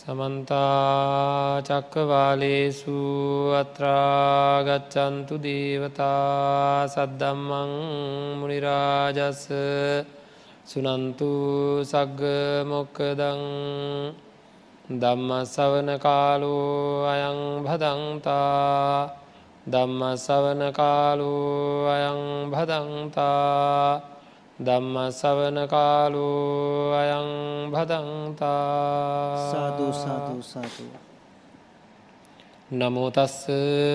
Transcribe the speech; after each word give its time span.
සමන්තා 0.00 1.60
චක්කවාලේසු 1.60 2.96
අත්‍රාගච්චන්තු 3.54 5.34
දේවතා 5.38 6.88
සද්දම්මං 6.88 7.72
මුනිරාජස 8.40 9.42
සුනන්තු 10.64 11.30
සග්ග 11.84 12.22
මොක්කදං 12.64 13.42
දම්ම 14.94 15.30
සවන 15.46 15.88
කාලෝ 15.98 17.04
අයං 17.06 17.38
භදන්තා 17.60 19.12
දම්ම 19.66 20.00
සවන 20.16 20.62
කාලෝ 20.72 21.84
අයං 21.88 22.48
භදන්තා 22.48 24.00
ධම්ම 24.60 24.96
සවන 25.10 25.58
කාලු 25.66 26.26
අයං 26.94 27.28
භදන්තා. 27.70 29.36
සාධූ 29.48 29.92
සාධූ 29.94 30.42
සාධූ 30.44 31.10
නමෝතස්ස 32.70 33.50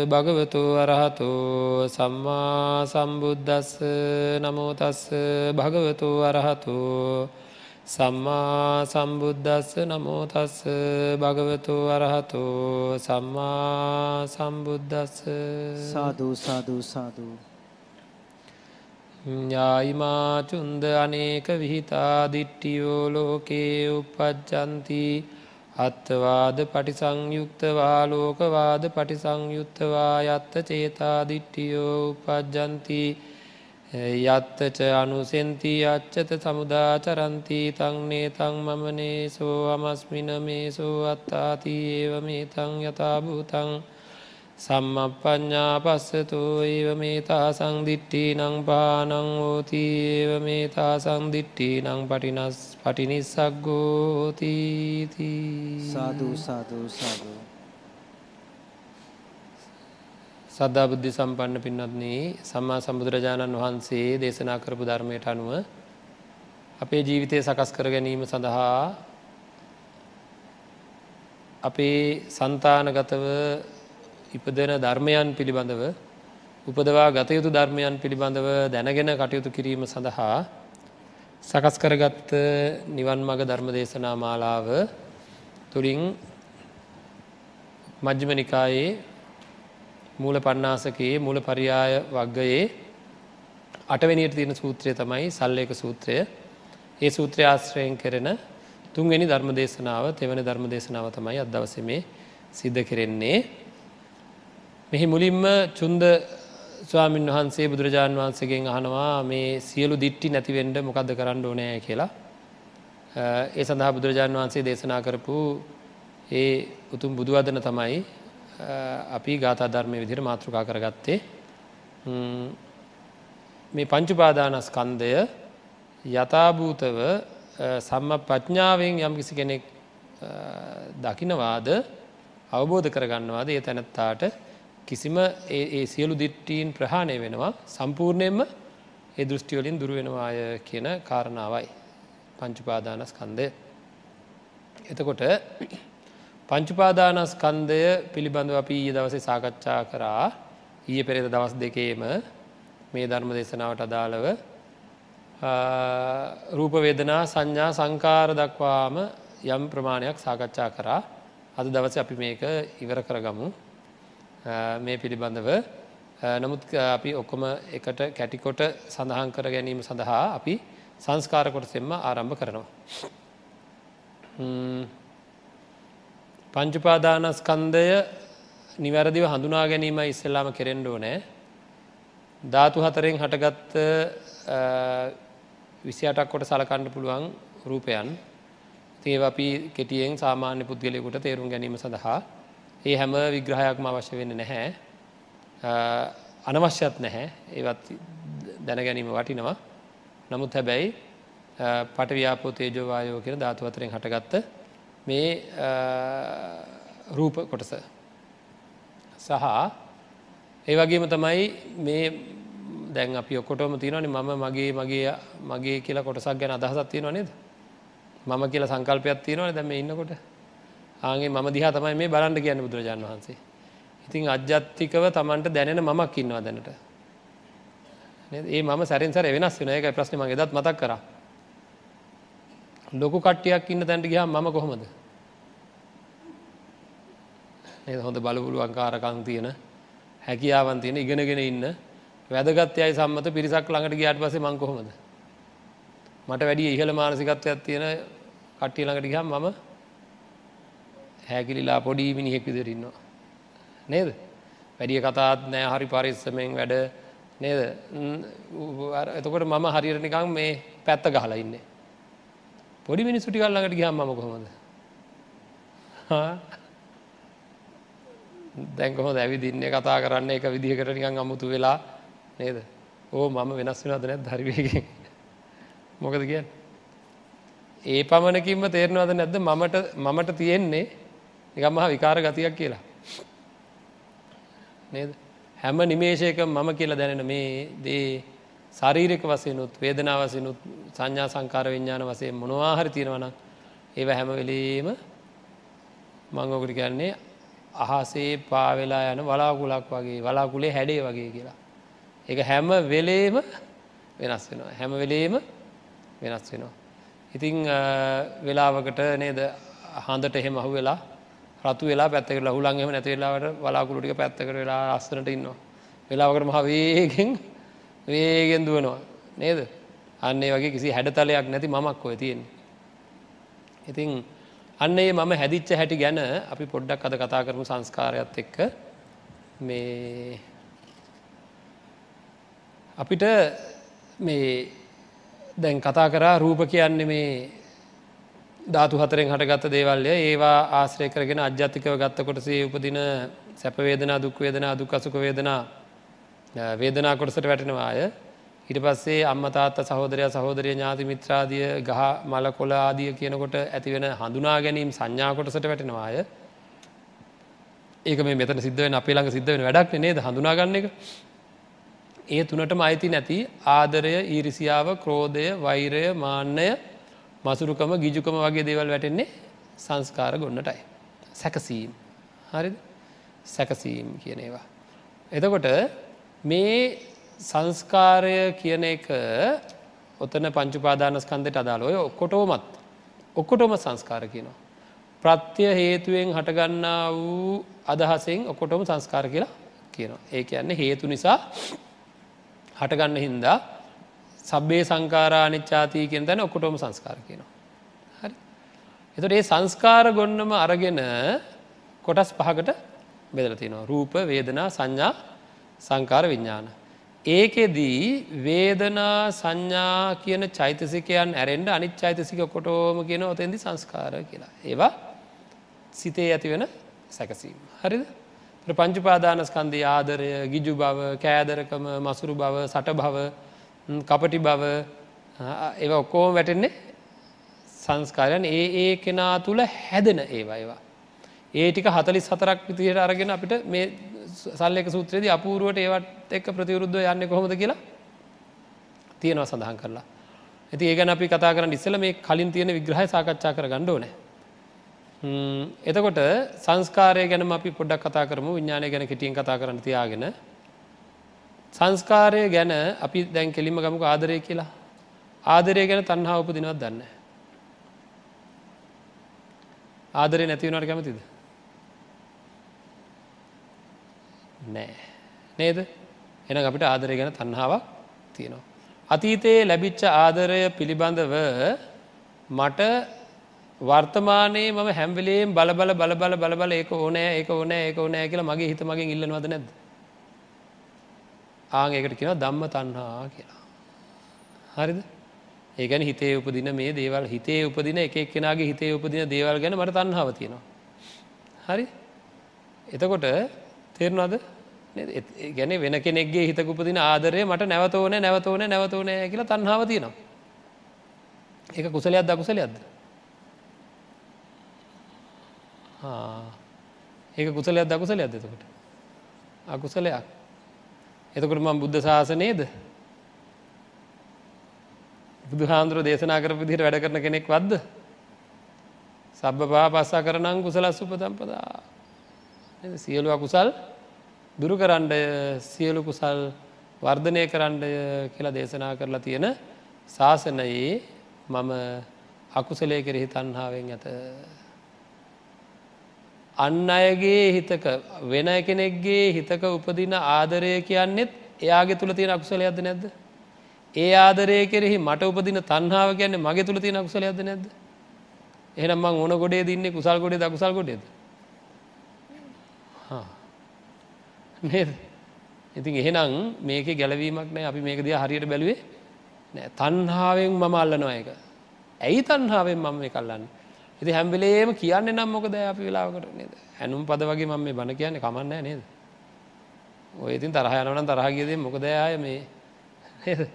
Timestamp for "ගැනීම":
67.90-68.23, 169.50-169.81, 179.67-180.00, 191.50-191.78, 198.85-199.09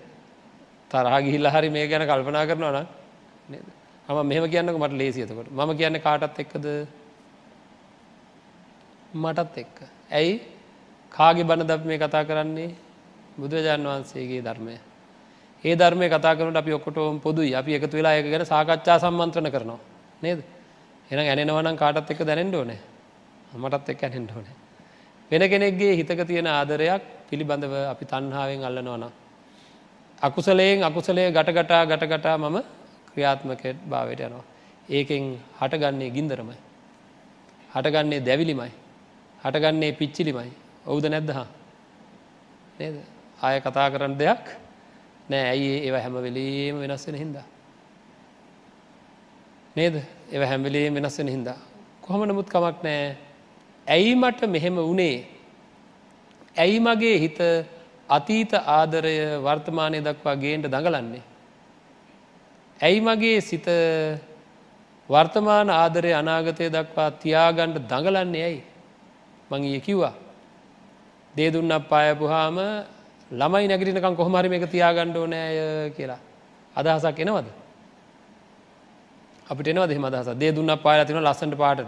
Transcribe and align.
තරහ 0.91 1.15
ගිහිල්ල 1.21 1.47
හරි 1.47 1.69
මේ 1.71 1.87
ගැන 1.87 2.05
කල්පනා 2.05 2.47
කරනවා 2.47 2.73
නම් 2.73 2.87
නේද? 3.49 3.67
හම 4.09 4.19
මෙහම 4.25 4.47
කියන්නක 4.47 4.77
මට 4.77 4.95
ලේසියතකොට 4.95 5.51
මම 5.51 5.77
කියන්න 5.77 6.01
කාටත් 6.01 6.39
එක්කද? 6.39 6.67
මටත් 9.15 9.59
එක්ක. 9.59 9.77
ඇයි? 10.11 10.41
කාගේ 11.13 11.45
බණ 11.45 11.67
ද 11.67 11.85
මේ 11.85 11.99
කතා 11.99 12.25
කරන්නේ? 12.25 12.75
බුදුරජාණන් 13.37 13.87
වහන්සේගේ 13.87 14.41
ධර්මය. 14.41 14.75
ඒ 15.65 15.77
ධර්මය 15.77 16.09
කතා 16.09 16.35
කරනට 16.35 16.57
අපි 16.57 16.73
ඔක්කොටෝම් 16.73 17.21
පොදුයි. 17.21 17.55
අපි 17.55 17.77
එකතු 17.77 17.97
වෙලා 17.97 18.15
එක 18.15 18.27
ගැන 18.27 18.47
සාකච්ඡා 18.47 18.99
සම්මන්ත්‍රණ 18.99 19.51
කරනවා. 19.51 19.90
නේද? 20.23 20.43
එන 21.11 21.19
ඇනෙනවනම් 21.21 21.77
කාටත් 21.77 22.11
එක 22.11 22.21
දැනෙන්ට 22.21 22.55
ඕනේ. 22.55 22.81
මටත් 23.55 23.89
එක් 23.89 24.03
ඇනෙන්ට 24.03 24.33
ඕනේ. 24.33 24.55
වෙන 25.31 25.43
කෙනෙක්ගේ 25.45 25.97
හිතක 25.97 26.21
තියෙන 26.27 26.47
ආදරයක් 26.49 27.03
පිළිබඳව 27.29 27.75
අපි 27.87 28.05
තන්හාාවෙන් 28.05 28.65
අල්ලනවන 28.65 29.05
අකුසලයෙන් 30.23 30.83
අකුසලේ 30.83 31.29
ගටගටා 31.31 31.87
ගටගටා 31.87 32.37
මම 32.39 32.59
ක්‍රියාත්මකයට 33.13 33.79
භාවයට 33.89 34.21
යනවා. 34.21 34.45
ඒකෙන් 34.89 35.39
හටගන්නේ 35.61 36.11
ගින්දරමයි. 36.11 36.59
හටගන්නේ 37.71 38.21
දැවිලිමයි. 38.21 38.73
හටගන්නේ 39.43 39.93
පිච්චිලිමයි. 39.93 40.53
ඔවුද 40.87 41.05
නැද්දහා 41.07 41.47
නේද? 42.79 42.97
ආය 43.39 43.61
කතා 43.61 43.91
කරන්න 43.91 44.19
දෙයක් 44.19 44.45
නෑ. 45.29 45.45
ඇයි 45.49 45.71
ඒව 45.87 45.97
හැම 45.97 46.15
වෙලීම 46.17 46.77
වෙනස් 46.79 47.07
වෙන 47.07 47.17
හින්දා? 47.17 47.47
නේද? 49.77 50.03
ඒව 50.33 50.43
හැම්වෙලේ 50.43 50.91
වෙනස් 50.91 51.19
වෙන 51.19 51.29
හින්දා. 51.29 51.59
කොහොම 52.03 52.25
නමුත් 52.27 52.49
කමක් 52.51 52.83
නෑ 52.83 53.17
ඇයි 53.87 54.15
මට 54.15 54.49
මෙහෙම 54.49 54.77
වනේ? 54.77 55.27
ඇයි 56.57 56.81
මගේ 56.81 57.19
හිත 57.19 57.39
අතීත 58.09 58.53
ආදරය 58.55 59.15
වර්තමානය 59.45 60.01
දක්වා 60.03 60.37
ගේන්ට 60.37 60.67
දඟලන්නේ? 60.67 61.23
ඇයි 62.81 63.01
මගේ 63.01 63.41
සිත 63.41 63.67
වර්තමාන 65.09 65.71
ආදරය 65.71 66.13
අනාගතය 66.13 66.71
දක්වා 66.71 67.11
තියාගණ්ඩ 67.23 67.87
දඟලන්නේ 67.87 68.45
ඇයි? 68.45 68.65
මංගේ 69.51 69.81
කිව්වා. 69.81 70.15
දේ 71.35 71.51
දුන්න 71.53 71.73
පායපුහාම 71.89 72.59
ළමයි 73.31 73.69
නැගටිනකම් 73.69 74.19
කොහොමරි 74.19 74.51
එක 74.57 74.71
තියාගණ්ඩ 74.71 75.17
ඕනෑය 75.17 75.91
කියලා. 75.97 76.21
අදහසක් 76.75 77.19
එනවද? 77.23 77.60
අපිට 79.51 79.69
එනවා 79.69 79.87
දෙම 79.87 80.05
අදහස 80.05 80.31
දේ 80.37 80.53
දුන්න 80.53 80.73
පාලා 80.79 81.05
තින 81.05 81.19
ලස්සට 81.19 81.57
පාට 81.57 81.81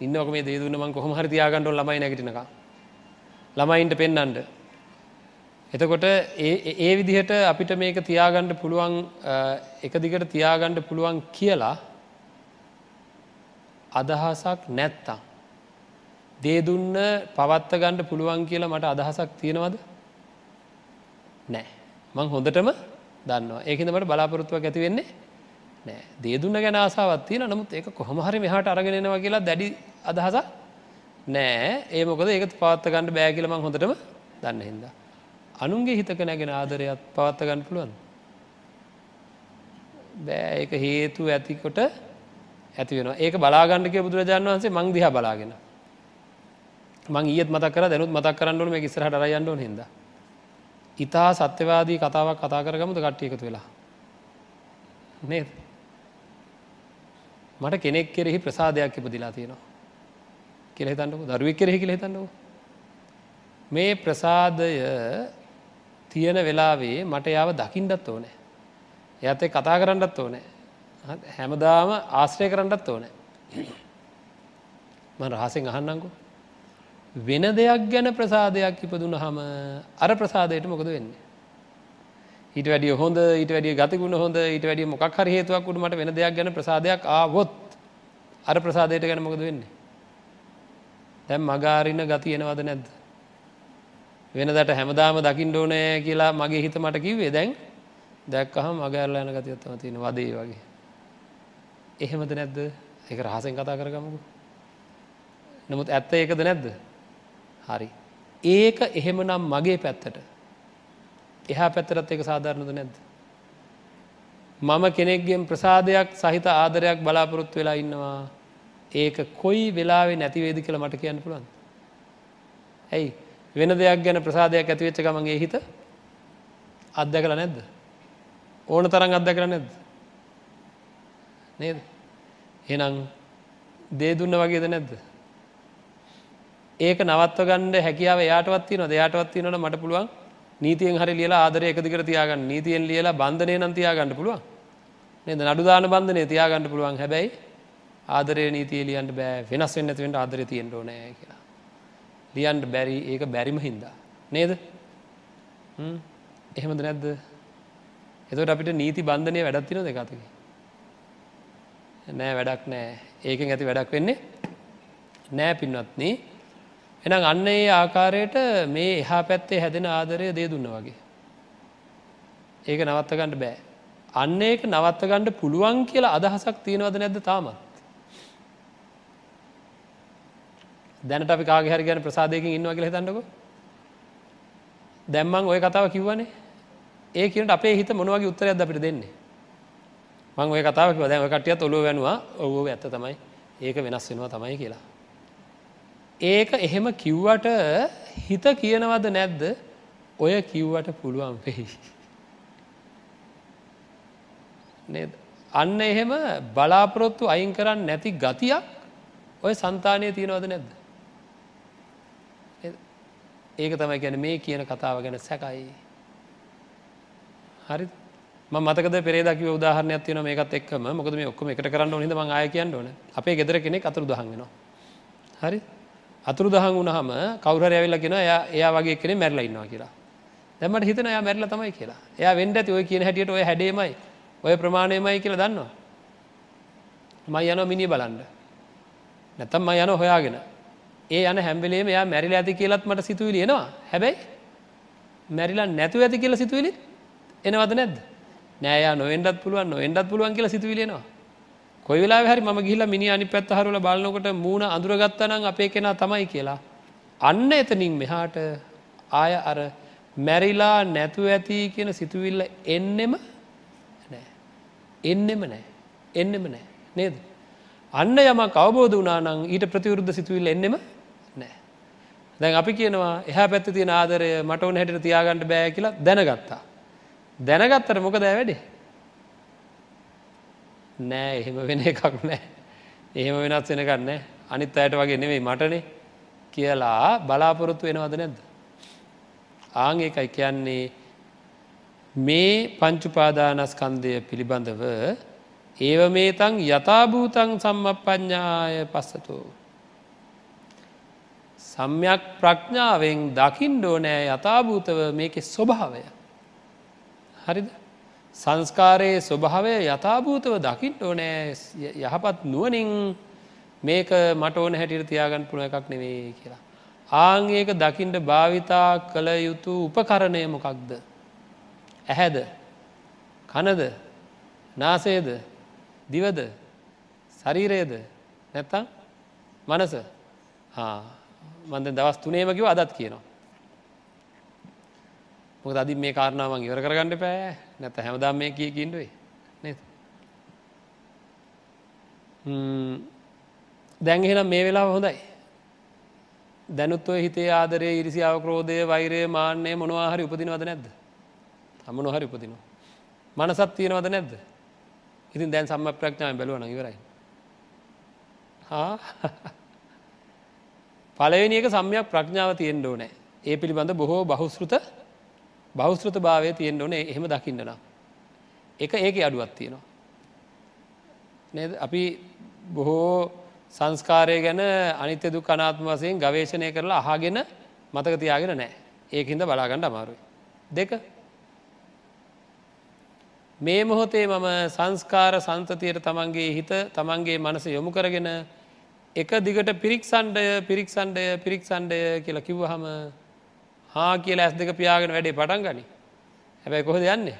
ඉන්නක 0.00 0.28
මේ 0.28 0.42
දේ 0.42 0.58
දුන්න 0.58 0.76
මං 0.76 0.92
කොහොම 0.92 1.12
හරි 1.12 1.28
තියාගණ්ඩ 1.28 1.72
ළමයි 1.72 1.98
නැගටිනක 1.98 2.38
ළමයින්ට 3.56 3.94
පෙන්නන්ට 3.94 4.38
එතකොට 5.72 6.04
ඒ 6.04 6.92
විදිහට 6.96 7.32
අපිට 7.44 7.70
මේක 7.76 7.98
තියාගණ්ඩ 8.02 8.54
පුළුවන් 8.62 8.94
එක 9.82 9.94
දිගට 9.96 10.26
තියාගණ්ඩ 10.28 10.86
පුළුවන් 10.88 11.22
කියලා 11.32 11.76
අදහසක් 13.92 14.68
නැත්තම්. 14.68 15.18
දේ 16.40 16.60
දුන්න 16.62 16.94
පවත්ත 17.36 17.72
ගණ්ඩ 17.74 18.08
පුළුවන් 18.08 18.46
කියලා 18.46 18.68
මට 18.68 18.84
අදහසක් 18.86 19.30
තියෙනවද? 19.40 19.76
නෑ 21.48 21.66
මං 22.14 22.28
හොඳටම 22.28 22.68
දන්නවා. 23.26 23.62
ඒකද 23.62 23.88
මට 23.88 24.06
බලාපොරොත්තුවක් 24.06 24.64
ඇති 24.64 24.80
වෙන්නේ 24.80 25.06
නෑ 25.86 26.02
දේදුන්න 26.22 26.56
ගැන 26.56 26.76
ආසාවත්තියන 26.76 27.46
නමුත් 27.46 27.72
ඒක 27.72 27.88
කොහොමහරි 27.92 28.38
මෙහට 28.38 28.68
අරගෙනවා 28.68 29.18
කියලා 29.18 29.42
දැඩි 29.42 29.66
අදහස 30.04 30.36
නෑ 31.28 31.84
ඒ 31.90 32.04
මොකද 32.04 32.28
ඒක 32.28 32.46
පවත්ත 32.54 32.84
ගණඩ 32.86 33.12
බෑ 33.12 33.32
කියලම 33.32 33.54
හොඳටම 33.58 33.92
දන්න 34.42 34.62
හින්දා. 34.62 34.92
අනුන්ගේ 35.56 35.96
හිතක 35.96 36.20
නැගෙන 36.20 36.50
ආදරයත් 36.50 37.00
පවත්ත 37.14 37.40
ගන්න 37.42 37.62
පුළුවන්. 37.64 37.92
බෑ 40.18 40.60
ඒක 40.60 40.72
හේතු 40.76 41.28
ඇතිකොට 41.28 41.78
ඇති 42.76 42.92
වෙන 42.94 43.14
ඒක 43.18 43.34
බලාගණ්ඩක 43.36 43.96
බුදුරජාණන් 44.00 44.48
වන්සේ 44.48 44.70
මං 44.70 44.92
දිහ 44.92 45.10
බලාගෙන 45.10 45.52
මං 47.06 47.26
ඒත් 47.28 47.48
මතක් 47.48 47.72
කර 47.72 47.88
දැනුත් 47.88 48.10
මතක් 48.10 48.34
කරන්නට 48.34 48.70
මේ 48.70 48.82
ඉස්සරහට 48.82 49.16
රයන්ඩුව 49.16 49.58
හිද. 49.58 49.80
ඉතා 50.98 51.30
සත්‍යවාදී 51.34 51.98
කතාවක් 51.98 52.38
කතා 52.38 52.62
කරගමුද 52.62 52.98
කට්ටිය 52.98 53.28
එකතු 53.28 53.44
වෙලා. 53.44 53.66
නේද? 55.22 55.65
මට 57.60 57.80
කෙනෙක් 57.80 58.12
කෙරෙහි 58.12 58.38
ප්‍රසාදයක් 58.38 58.98
ඉපදිලා 58.98 59.32
තියෙනවා. 59.32 59.58
කියල 60.76 60.88
හිතන්නක. 60.88 61.22
දරුවෙක් 61.28 61.56
කෙරෙහි 61.56 61.78
කියල 61.78 61.90
හිතන්නක. 61.90 62.28
මේ 63.70 63.94
ප්‍රසාදය 63.96 64.70
තියෙන 66.10 66.36
වෙලාවේ 66.38 67.04
මට 67.04 67.26
යාව 67.28 67.50
දකිින්ඩත් 67.54 68.08
ඕනෑ. 68.08 68.34
එයතේ 69.22 69.48
කතා 69.48 69.78
කරන්නත් 69.78 70.18
ඕනෑ. 70.18 70.44
හැමදාම 71.36 71.90
ආශ්‍රය 72.12 72.48
කරන්නත් 72.48 72.88
ඕනෑ. 72.88 73.12
ම 75.18 75.22
රහසෙන් 75.24 75.66
අහන්නංකු 75.66 76.08
වෙන 77.14 77.42
දෙයක් 77.52 77.90
ගැන 77.90 78.14
ප්‍රසාදයක් 78.14 78.82
ඉපදුන 78.82 79.14
හම 79.14 79.38
අර 79.98 80.10
ප්‍රසාදයට 80.14 80.66
මොකද 80.66 80.84
වෙන්නේ? 80.86 81.25
ඊට 82.56 82.66
වැඩිය 82.66 82.96
හොඳ 82.96 83.16
ඊට 83.16 83.50
වැඩිය 83.50 83.74
ගතිගුණ 83.74 84.14
හොඳ 84.14 84.36
ඊට 84.36 84.64
වැඩිය 84.64 84.86
මොකක් 84.86 85.12
හරි 85.12 85.30
හේතුවක් 85.30 85.68
උඩ 85.68 85.78
මට 85.78 85.96
වෙන 85.96 86.10
දෙයක් 86.10 86.34
ගැන 86.34 86.52
ප්‍රසාදයක් 86.52 87.04
ආවොත් 87.06 87.52
අර 88.46 88.56
ප්‍රසාදයට 88.58 89.02
ගැන 89.02 89.22
මොකද 89.22 89.38
වෙන්නේ? 89.38 89.68
දැන් 91.28 91.42
මගාරින්න 91.42 92.00
ගති 92.02 92.34
එනවද 92.34 92.62
නැද්ද? 92.62 92.86
වෙනදට 94.34 94.70
හැමදාම 94.70 95.20
දකිින් 95.20 95.52
ඕනෑ 95.54 96.00
කියලා 96.00 96.32
මගේ 96.32 96.62
හිත 96.62 96.76
මට 96.76 96.96
කිව්වේ. 96.98 97.30
දැන් 97.30 97.52
දැක්කහම 98.26 98.78
මගෑරලා 98.78 99.22
යන 99.22 99.34
ගතියත්තම 99.34 99.76
තියෙන 99.76 99.98
වදේ 99.98 100.32
වගේ. 100.32 100.62
එහෙමද 102.00 102.32
නැද්ද? 102.32 102.58
එක 103.10 103.18
රහසෙන් 103.18 103.54
කතා 103.54 103.76
කරගමකු. 103.76 104.18
නමුත් 105.68 105.88
ඇත්ත 105.88 106.12
ඒකද 106.12 106.40
නැද්ද? 106.40 106.72
හරි. 107.68 107.88
ඒක 108.42 108.80
එහෙමනම් 108.92 109.44
මගේ 109.44 109.76
පැත්තට. 109.78 110.35
එහා 111.48 111.70
පැත්තරත් 111.70 112.10
එක 112.10 112.22
සාධාරණද 112.22 112.70
නැද්ද. 112.70 112.94
මම 114.60 114.84
කෙනෙක්ගෙන් 114.90 115.46
ප්‍රසාදයක් 115.46 116.08
සහිත 116.14 116.46
ආදරයක් 116.46 116.98
බලාපොරොත්තු 117.00 117.58
වෙලා 117.58 117.74
ඉන්නවා 117.74 118.28
ඒක 118.92 119.16
කොයි 119.34 119.70
වෙලාවෙ 119.70 120.16
නැතිවේද 120.16 120.58
කියලා 120.58 120.80
මට 120.80 120.96
කියන්න 120.96 121.22
පුළුවන්. 121.22 121.44
ඇයි 122.90 123.12
වෙන 123.56 123.70
දෙයක් 123.70 124.02
ගැන 124.02 124.22
ප්‍රසාදයක් 124.22 124.68
ඇතිවෙච්ච 124.68 124.98
ගමගේ 124.98 125.38
හිත 125.38 125.54
අත්දැකල 126.94 127.32
නැද්ද. 127.32 127.58
ඕන 128.68 128.84
තරන් 128.86 129.14
අත්දැකර 129.14 129.46
නැද්ද. 129.46 129.68
නේද. 131.58 131.78
එනම් 132.68 133.06
දේ 133.90 134.14
දුන්න 134.14 134.34
වගේද 134.34 134.66
නැද්ද. 134.66 134.90
ඒක 136.80 136.98
නවත්ව 137.00 137.44
ගණඩ 137.44 137.82
හැකියාව 137.82 138.20
යාටවත්ති 138.22 138.76
නො 138.76 138.86
දෙයාටවත්ති 138.86 139.42
නොට 139.42 139.56
මට 139.56 139.80
පුළුවන් 139.80 140.08
නීතියෙන් 140.60 140.96
හරි 140.98 141.14
ලියලා 141.20 141.40
ආදරය 141.46 141.66
එකදිකර 141.72 142.02
තියාගන්න. 142.10 142.48
නීතියෙන් 142.48 142.84
ලියලා 142.90 143.12
බන්ධනය 143.12 143.58
නම් 143.58 143.72
තියාගන්න 143.78 144.14
පුළුවන්. 144.18 144.40
නේද? 145.26 145.38
නඩුදාන 145.38 145.84
බන්ධනය 145.94 146.22
තියාගන්න 146.26 146.70
පුළුවන්. 146.72 146.96
හැබැයි 147.02 147.28
ආදරය 148.08 148.50
නීතිය 148.50 148.82
ලියන්ට 148.88 149.12
බෑ. 149.18 149.44
වෙනස් 149.50 149.72
වෙන්න 149.76 149.90
ඇතිවෙන්ට 149.90 150.16
ආදරය 150.16 150.44
තියෙන්ට 150.44 150.74
ඕනෑ 150.74 151.12
කියලා. 151.18 151.40
ලියන්ට 152.34 152.64
බැරි 152.74 152.96
ඒක 153.12 153.22
බැරිම 153.34 153.58
හින්දා. 153.58 153.94
නේද? 154.30 154.50
එහෙමද 156.56 156.80
නැද්ද? 156.86 157.04
එතට 158.30 158.50
අපිට 158.54 158.72
නීති 158.74 159.02
බන්ධනය 159.02 159.40
වැඩත්තින 159.46 159.84
දෙකතක 159.86 160.22
නෑ 162.18 162.32
වැඩක් 162.38 162.62
නෑ. 162.72 162.88
ඒකෙන් 163.28 163.50
ඇති 163.52 163.68
වැඩක් 163.68 163.92
වෙන්නේ 163.92 164.16
නෑ 165.32 165.54
පින්වත්න්නේ 165.60 166.12
එනම් 167.06 167.24
අන්න 167.24 167.46
ඒ 167.46 167.68
ආකාරයට 167.70 168.36
මේ 168.68 169.00
එහා 169.00 169.22
පැත්තේ 169.22 169.60
හැදෙන 169.60 169.86
ආදරය 169.88 170.32
දේ 170.34 170.48
දුන්න 170.48 170.66
වගේ. 170.66 170.94
ඒක 172.66 172.80
නවත්තගන්නට 172.82 173.38
බෑ. 173.38 173.56
අන්න 174.14 174.42
ඒක 174.42 174.64
නවත්තගණ්ඩ 174.64 175.38
පුළුවන් 175.40 175.86
කියලා 175.86 176.16
අදහසක් 176.18 176.64
තියෙනවද 176.64 176.98
නැද්ද 176.98 177.20
තාමත්. 177.22 177.54
දැනට 181.02 181.30
අපි 181.30 181.44
කාගේ 181.44 181.70
හරි 181.70 181.84
ගැන 181.84 182.02
ප්‍රසාදයකින් 182.02 182.56
ඉන්නවා 182.58 182.74
කියලා 182.74 182.90
හිතන්නකො. 182.90 183.22
දැම්මන් 185.08 185.46
ඔය 185.46 185.60
කතාව 185.60 185.92
කිව්වනේ. 185.92 186.26
ඒ 187.14 187.30
කියනට 187.30 187.50
අපේ 187.50 187.76
හිත 187.76 187.94
මොනවගේ 187.94 188.26
උත්තරයක් 188.26 188.60
අපිට 188.60 188.82
දෙන්නේ? 188.82 189.12
මං 190.36 190.50
ඔය 190.50 190.62
කතාව 190.62 190.92
කිව 190.92 191.08
දැන් 191.08 191.22
ඔය 191.22 191.30
කටියත් 191.30 191.62
ඔලුව 191.62 191.86
වෙනවා. 191.86 192.18
ඔව්ව 192.38 192.66
ඇත්ත 192.66 192.90
තමයි. 192.90 193.16
ඒක 193.60 193.76
වෙනස් 193.76 194.10
වෙනවා 194.10 194.28
තමයි 194.28 194.58
කියලා. 194.58 194.95
ඒක 196.20 196.52
එහෙම 196.54 196.92
කිව්වට 196.94 197.46
හිත 198.28 198.44
කියනවද 198.60 199.10
නැද්ද 199.10 199.42
ඔය 200.18 200.42
කිව්වට 200.42 200.96
පුළුවන් 201.02 201.36
වෙයි. 201.44 201.66
නේද 204.88 205.10
අන්න 205.52 205.80
එහෙම 205.80 206.12
බලාපොරොත්තු 206.54 207.28
අයින් 207.28 207.52
කරන්න 207.52 207.86
නැති 207.86 208.12
ගතියක් 208.12 208.64
ඔය 209.42 209.54
සන්තානය 209.54 210.12
තියෙනවද 210.12 210.48
නැද්ද. 210.48 210.68
ඒක 213.58 213.76
තමයි 213.76 213.98
ගැන 213.98 214.20
මේ 214.20 214.38
කියන 214.38 214.64
කතාව 214.64 215.02
ගැන 215.02 215.18
සැකයි. 215.18 215.68
හරි 217.68 217.88
මතක 218.50 219.04
පෙරේදක 219.04 219.40
උදාහරණයක් 219.52 220.02
තියන 220.02 220.22
මේකත් 220.24 220.52
එක්ම 220.54 220.82
මොකද 220.96 221.12
මේ 221.12 221.28
ඔක්කම 221.28 221.48
එකට 221.50 221.68
කරන්න 221.68 222.00
නිද 222.00 222.12
ම 222.14 222.30
ආය 222.30 222.48
කියන්න 222.48 222.74
ඕන 222.74 222.88
අපේ 223.14 223.36
ගෙදර 223.36 223.60
කෙනෙක් 223.60 223.84
අතුරු 223.84 224.06
දහන්ගෙනවා. 224.06 224.48
හරි 225.42 225.60
අතුරු 226.26 226.50
දහන් 226.50 226.72
වුණහම 226.74 227.10
කවුර 227.44 227.62
ඇවිල්ල 227.62 227.98
කෙන 227.98 228.12
එයා 228.12 228.40
එයා 228.50 228.70
වගේ 228.76 228.96
කෙනෙ 228.96 229.14
මැරල 229.14 229.38
ඉන්නවා 229.38 229.66
කියලා. 229.66 229.90
දැමට 230.60 230.84
හිතන 230.84 231.06
යා 231.06 231.22
මැරල 231.22 231.46
තමයි 231.46 231.72
කියලා. 231.72 231.98
එයා 232.18 232.34
වෙන්ඩ 232.34 232.56
ඇති 232.56 232.72
ඔය 232.72 232.84
කියන 232.84 233.02
හැටියට 233.02 233.30
ඔය 233.30 233.42
හැඩේමයි 233.42 233.94
ඔය 234.44 234.56
ප්‍රමාණයමයි 234.56 235.20
කියලා 235.20 235.40
දන්නවා. 235.42 235.70
මයි 237.28 237.50
යනෝ 237.52 237.66
මිනි 237.66 237.86
බලන්ඩ 237.86 238.20
නැතම් 239.38 239.62
ම 239.62 239.70
යන 239.70 239.90
හොයාගෙන. 240.02 240.36
ඒ 241.10 241.22
යන 241.30 241.38
හැම්බලේම 241.38 241.88
යා 241.88 242.04
මැරිල 242.04 242.34
ඇති 242.34 242.54
කියලත් 242.54 242.82
මට 242.86 243.04
සිතුවිලි 243.04 243.38
එනවා. 243.46 243.68
හැබැයි 243.92 244.16
මැරිලා 245.28 245.66
නැතු 245.66 246.02
ඇති 246.02 246.18
කියලා 246.18 246.42
සිතුවිලි 246.42 246.70
එනවද 247.44 247.72
නැද්ද? 247.74 247.96
නෑයා 248.60 248.94
නොෙන්ඩත් 248.96 249.42
පුළුවන් 249.42 249.68
නොෙන්ඩත් 249.70 250.08
පුළුවන් 250.08 250.34
කියලා 250.34 250.48
සිතුවිලෙනවා 250.48 251.02
කොයි 251.86 252.00
වෙලා 252.02 252.22
හරි 252.30 252.40
ම 252.40 252.60
ගිහිල 252.66 252.82
මිනි 252.94 253.08
අනි 253.08 253.26
පැත් 253.34 253.50
හරුල 253.58 253.78
බලනකොට 253.78 254.26
මූුණ 254.44 254.64
අඳුරගත්තනං 254.76 255.44
අපේ 255.52 255.68
කෙනා 255.68 255.94
තමයි 255.94 256.26
කියලා. 256.26 256.58
අන්න 257.20 257.50
එතනින් 257.52 257.94
මෙහාට 258.02 258.36
ආය 259.12 259.34
අර 259.50 259.58
මැරිලා 260.16 260.84
නැතු 260.86 261.28
ඇති 261.28 261.58
කියන 261.74 261.92
සිතුවිල්ල 261.92 262.42
එන්නෙම 262.76 263.14
නෑ. 264.10 264.26
එන්නෙම 265.04 265.42
නෑ. 265.52 265.64
එන්නෙම 266.14 266.44
නෑ. 266.54 266.66
නේද? 266.96 267.14
අන්න 267.94 268.18
යම 268.18 268.42
කවබෝධ 268.56 268.96
වනානං 269.00 269.48
ඊට 269.54 269.66
ප්‍රතිවරුද්ධ 269.72 270.12
සිතුවිල්ල 270.12 270.52
එන්නෙම 270.54 270.74
නෑ. 271.36 271.54
දැන් 272.40 272.54
අපි 272.62 272.72
කියනවා 272.72 273.12
එහ 273.26 273.38
පැත්ති 273.52 273.76
තියෙන 273.76 273.90
ආදරය 273.90 274.30
මට 274.42 274.62
ඕන 274.62 274.76
හැට 274.76 275.02
තියාගන්නට 275.02 275.46
බෑ 275.52 275.70
කියලා 275.70 275.94
දැනගත්තා. 276.06 276.62
දැනගත්තර 277.38 278.00
මොක 278.00 278.18
දෑ 278.18 278.34
වැඩේ? 278.40 278.60
නෑ 280.98 281.40
එහෙම 281.40 281.60
වෙන 281.66 281.84
එකක් 281.84 282.02
නෑ 282.22 282.40
එහෙම 283.14 283.36
වෙනත් 283.36 283.70
වෙනකන්න 283.70 284.10
අනිත් 284.50 284.76
අයට 284.76 284.94
වගේ 284.94 285.16
නෙවෙයි 285.16 285.40
මටනේ 285.40 285.84
කියලා 286.52 287.20
බලාපොරොත්තු 287.20 287.86
වෙනවද 287.86 288.16
නැද්ද 288.16 288.38
ආං 289.76 290.00
එකයි 290.00 290.28
කියන්නේ 290.30 290.84
මේ 292.14 292.76
පංචුපාදානස්කන්දය 292.80 294.20
පිළිබඳව 294.22 294.82
ඒව 295.76 296.10
මේ 296.10 296.32
තන් 296.32 296.56
යථභූතන් 296.58 297.60
සම්මපඥාය 297.60 298.88
පස්සතු. 298.88 299.44
සම්යක් 301.60 302.22
ප්‍රඥාවෙන් 302.40 303.34
දකිින්ඩෝ 303.36 303.98
නෑ 303.98 304.24
යථභූතව 304.26 305.12
මේක 305.12 305.36
ස්වභාවය. 305.44 306.02
හරිද 307.44 307.68
සංස්කාරයේ 308.36 309.20
ස්වභාවය 309.20 309.72
යථභූතව 309.86 310.54
දකිින්ට 310.60 311.00
ඕනෑ. 311.02 311.54
යහපත් 312.02 312.44
නුවනින් 312.44 312.90
මේක 313.82 314.10
මට 314.36 314.56
ඕන 314.56 314.74
හැටියට 314.74 315.08
තියාගන්න 315.08 315.46
පුළ 315.50 315.64
එකක් 315.64 315.88
නෙවේ 315.88 316.34
කියලා. 316.40 316.60
ආංඒක 317.10 317.68
දකිින්ට 317.74 318.16
භාවිතා 318.22 318.90
කළ 319.12 319.28
යුතු 319.40 319.72
උපකරණය 319.86 320.46
මොකක්ද. 320.46 320.90
ඇහැද? 322.08 322.36
කනද? 323.48 323.82
නාසේද 324.76 325.28
දිවද? 326.08 326.38
ශරීරයද? 327.40 327.92
නැත්තම් 328.54 328.84
මනස? 329.68 329.94
මන්ද 331.66 331.86
දවස් 331.96 332.18
තුනේමකිව 332.18 332.66
අදත් 332.66 332.92
කියනවා. 332.92 333.24
මොක 335.64 335.76
අදි 335.76 335.94
මේ 335.94 336.12
කාරණාවන් 336.12 336.62
ඉවර 336.62 336.80
කරගන්න 336.84 337.18
පෑ 337.18 337.65
නැත 337.80 337.96
හැමදාම් 337.96 338.36
මේ 338.36 338.50
කිය 338.50 338.70
කින්ඩුවේ 338.70 339.10
නේද. 339.62 339.78
දැන්හෙනම් 344.00 344.46
මේ 344.46 344.64
වෙලා 344.64 344.86
හොඳයි. 344.86 345.16
දැනුත්ව 346.68 347.16
හිතේ 347.16 347.50
ආදරය 347.50 348.00
ඉරිසිාව 348.00 348.42
ක්‍රෝධය 348.42 348.78
වෛරය 348.84 349.26
මාන්‍යය 349.28 349.74
මොනවාහරි 349.74 350.22
උපදිනවද 350.24 350.62
නැද්ද. 350.62 350.86
හමනො 351.86 352.08
හරි 352.10 352.24
උපදිනවා. 352.24 352.62
මනසත් 353.36 353.74
තියෙනවද 353.74 354.08
නැද්ද. 354.08 354.32
ඉතින් 355.34 355.50
දැන් 355.50 355.66
සම්ම 355.66 355.92
ප්‍රඥාව 356.00 356.36
බැලුවන 356.36 356.66
ඉවරයි. 356.66 356.96
පලවෙනික 361.18 361.66
සම්යක් 361.66 362.06
ප්‍රඥාව 362.10 362.56
තියෙන් 362.56 362.84
ඕනෑ 362.84 363.10
ඒ 363.44 363.56
පිළිබඳ 363.56 363.92
බොහෝ 363.92 364.24
බහුස්ෘත 364.24 364.72
බෞස්ෘත 365.76 366.16
භාවය 366.18 366.52
තියෙන් 366.52 366.80
ඕනේ 366.80 367.02
එහෙම 367.04 367.24
දකින්නන. 367.26 367.70
එක 368.80 368.92
ඒක 368.96 369.16
අඩුවත් 369.20 369.54
තියෙනවා. 369.54 369.84
නද 371.54 371.76
අපි 371.78 372.02
බොහෝ 372.68 373.30
සංස්කාරය 373.70 374.38
ගැන 374.42 374.60
අනිත්‍ය 374.96 375.30
දු 375.30 375.40
කනාත්ම 375.40 375.86
වසයෙන් 375.86 376.18
ගවේශණය 376.18 376.72
කරලා 376.72 377.00
අහගෙන 377.04 377.38
මතක 377.92 378.14
තියාගෙන 378.16 378.52
නෑ 378.54 378.72
ඒකින්ද 379.12 379.42
බලාගණ්ඩ 379.42 379.84
අමාරුයි. 379.84 380.18
දෙක 380.70 380.90
මේ 383.60 383.84
මොහොතේ 383.84 384.26
මම 384.26 384.48
සංස්කාර 384.68 385.34
සන්තතියට 385.40 386.00
තමන්ගේ 386.00 386.50
හිත 386.52 386.72
තමන්ගේ 386.92 387.38
මනස 387.38 387.66
යොමු 387.68 387.90
කරගෙන 387.90 388.28
එක 389.16 389.30
දිගට 389.40 389.70
පිරික්සන්ඩය 389.76 390.44
පිරික්සන්ඩය 390.62 391.24
පිරික්සන්ඩය 391.38 392.00
කියලා 392.20 392.42
කිව්වහම 392.42 392.84
හා 393.96 394.18
කියල 394.18 394.40
ඇස් 394.40 394.54
දෙක 394.54 394.76
පියාගෙන 394.76 395.10
වැඩේ 395.10 395.32
පටන් 395.32 395.62
ගනි. 395.64 395.84
හැබැයි 396.64 396.84
කොහොද 396.84 397.04
යන්නේ? 397.04 397.38